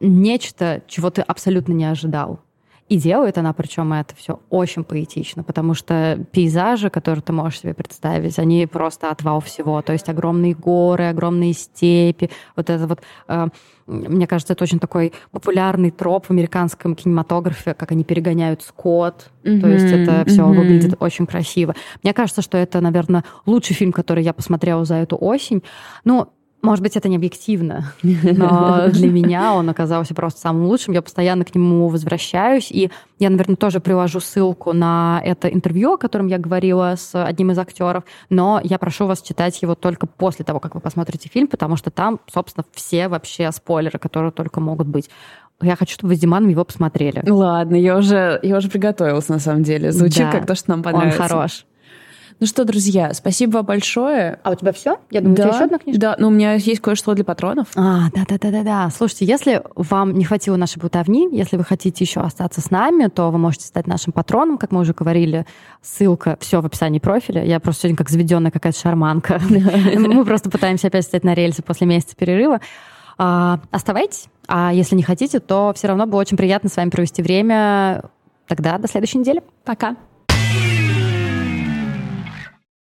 нечто, 0.00 0.82
чего 0.88 1.10
ты 1.10 1.22
абсолютно 1.22 1.72
не 1.72 1.84
ожидал. 1.84 2.40
И 2.90 2.96
делает 2.98 3.38
она, 3.38 3.52
причем 3.52 3.92
это 3.92 4.16
все 4.16 4.40
очень 4.50 4.82
поэтично, 4.82 5.44
потому 5.44 5.74
что 5.74 6.18
пейзажи, 6.32 6.90
которые 6.90 7.22
ты 7.22 7.32
можешь 7.32 7.60
себе 7.60 7.72
представить, 7.72 8.36
они 8.40 8.66
просто 8.66 9.12
отвал 9.12 9.38
всего. 9.40 9.80
То 9.80 9.92
есть 9.92 10.08
огромные 10.08 10.54
горы, 10.54 11.08
огромные 11.08 11.52
степи. 11.52 12.30
Вот 12.56 12.68
это 12.68 12.88
вот, 12.88 13.00
э, 13.28 13.46
мне 13.86 14.26
кажется, 14.26 14.54
это 14.54 14.64
очень 14.64 14.80
такой 14.80 15.12
популярный 15.30 15.92
троп 15.92 16.26
в 16.26 16.30
американском 16.32 16.96
кинематографе, 16.96 17.74
как 17.74 17.92
они 17.92 18.02
перегоняют 18.02 18.62
скот. 18.62 19.30
Mm-hmm, 19.44 19.60
То 19.60 19.68
есть 19.68 19.86
это 19.86 20.24
все 20.28 20.42
mm-hmm. 20.42 20.56
выглядит 20.56 20.96
очень 20.98 21.28
красиво. 21.28 21.76
Мне 22.02 22.12
кажется, 22.12 22.42
что 22.42 22.58
это, 22.58 22.80
наверное, 22.80 23.22
лучший 23.46 23.76
фильм, 23.76 23.92
который 23.92 24.24
я 24.24 24.32
посмотрела 24.32 24.84
за 24.84 24.96
эту 24.96 25.16
осень. 25.16 25.62
Ну, 26.02 26.32
может 26.62 26.82
быть, 26.82 26.96
это 26.96 27.08
не 27.08 27.16
объективно, 27.16 27.92
но 28.02 28.88
для 28.88 29.08
меня 29.08 29.54
он 29.54 29.68
оказался 29.68 30.14
просто 30.14 30.40
самым 30.40 30.66
лучшим. 30.66 30.94
Я 30.94 31.02
постоянно 31.02 31.44
к 31.44 31.54
нему 31.54 31.88
возвращаюсь. 31.88 32.70
И 32.70 32.90
я, 33.18 33.30
наверное, 33.30 33.56
тоже 33.56 33.80
приложу 33.80 34.20
ссылку 34.20 34.72
на 34.72 35.20
это 35.24 35.48
интервью, 35.48 35.94
о 35.94 35.98
котором 35.98 36.26
я 36.26 36.38
говорила 36.38 36.94
с 36.96 37.22
одним 37.22 37.52
из 37.52 37.58
актеров. 37.58 38.04
Но 38.28 38.60
я 38.62 38.78
прошу 38.78 39.06
вас 39.06 39.22
читать 39.22 39.60
его 39.62 39.74
только 39.74 40.06
после 40.06 40.44
того, 40.44 40.60
как 40.60 40.74
вы 40.74 40.80
посмотрите 40.80 41.28
фильм, 41.28 41.46
потому 41.46 41.76
что 41.76 41.90
там, 41.90 42.20
собственно, 42.30 42.64
все 42.72 43.08
вообще 43.08 43.50
спойлеры, 43.52 43.98
которые 43.98 44.32
только 44.32 44.60
могут 44.60 44.86
быть. 44.86 45.08
Я 45.62 45.76
хочу, 45.76 45.94
чтобы 45.94 46.10
вы 46.10 46.16
с 46.16 46.18
Диманом 46.18 46.48
его 46.48 46.64
посмотрели. 46.64 47.22
Ладно, 47.28 47.76
я 47.76 47.96
уже, 47.96 48.40
я 48.42 48.56
уже 48.56 48.68
приготовилась, 48.70 49.28
на 49.28 49.38
самом 49.38 49.62
деле. 49.62 49.92
Звучит 49.92 50.24
да, 50.24 50.32
как 50.32 50.46
то, 50.46 50.54
что 50.54 50.70
нам 50.70 50.82
понравится. 50.82 51.22
Он 51.22 51.28
хорош. 51.28 51.66
Ну 52.40 52.46
что, 52.46 52.64
друзья, 52.64 53.12
спасибо 53.12 53.56
вам 53.56 53.66
большое. 53.66 54.38
А 54.42 54.52
у 54.52 54.54
тебя 54.54 54.72
все? 54.72 54.98
Я 55.10 55.20
думаю, 55.20 55.36
да, 55.36 55.42
у 55.42 55.46
тебя 55.46 55.56
еще 55.56 55.64
одна 55.66 55.78
книжка. 55.78 56.00
Да, 56.00 56.16
но 56.18 56.28
у 56.28 56.30
меня 56.30 56.54
есть 56.54 56.80
кое-что 56.80 57.12
для 57.12 57.22
патронов. 57.22 57.68
А, 57.76 58.08
да-да-да-да-да. 58.14 58.88
Слушайте, 58.96 59.26
если 59.26 59.62
вам 59.74 60.14
не 60.14 60.24
хватило 60.24 60.56
нашей 60.56 60.78
бутовни, 60.78 61.28
если 61.36 61.58
вы 61.58 61.64
хотите 61.64 62.02
еще 62.02 62.20
остаться 62.20 62.62
с 62.62 62.70
нами, 62.70 63.08
то 63.08 63.30
вы 63.30 63.36
можете 63.36 63.66
стать 63.66 63.86
нашим 63.86 64.14
патроном, 64.14 64.56
как 64.56 64.72
мы 64.72 64.80
уже 64.80 64.94
говорили. 64.94 65.44
Ссылка 65.82 66.38
все 66.40 66.62
в 66.62 66.66
описании 66.66 66.98
профиля. 66.98 67.44
Я 67.44 67.60
просто 67.60 67.82
сегодня 67.82 67.98
как 67.98 68.08
заведенная 68.08 68.50
какая-то 68.50 68.78
шарманка. 68.78 69.38
Мы 69.50 70.24
просто 70.24 70.50
пытаемся 70.50 70.86
опять 70.86 71.04
стать 71.04 71.24
на 71.24 71.34
рельсы 71.34 71.62
после 71.62 71.86
месяца 71.86 72.16
перерыва. 72.16 72.60
А, 73.18 73.60
оставайтесь. 73.70 74.28
А 74.48 74.72
если 74.72 74.96
не 74.96 75.02
хотите, 75.02 75.40
то 75.40 75.72
все 75.76 75.88
равно 75.88 76.06
было 76.06 76.20
очень 76.20 76.38
приятно 76.38 76.70
с 76.70 76.76
вами 76.76 76.88
провести 76.88 77.20
время. 77.22 78.04
Тогда 78.46 78.78
до 78.78 78.88
следующей 78.88 79.18
недели. 79.18 79.42
Пока. 79.64 79.96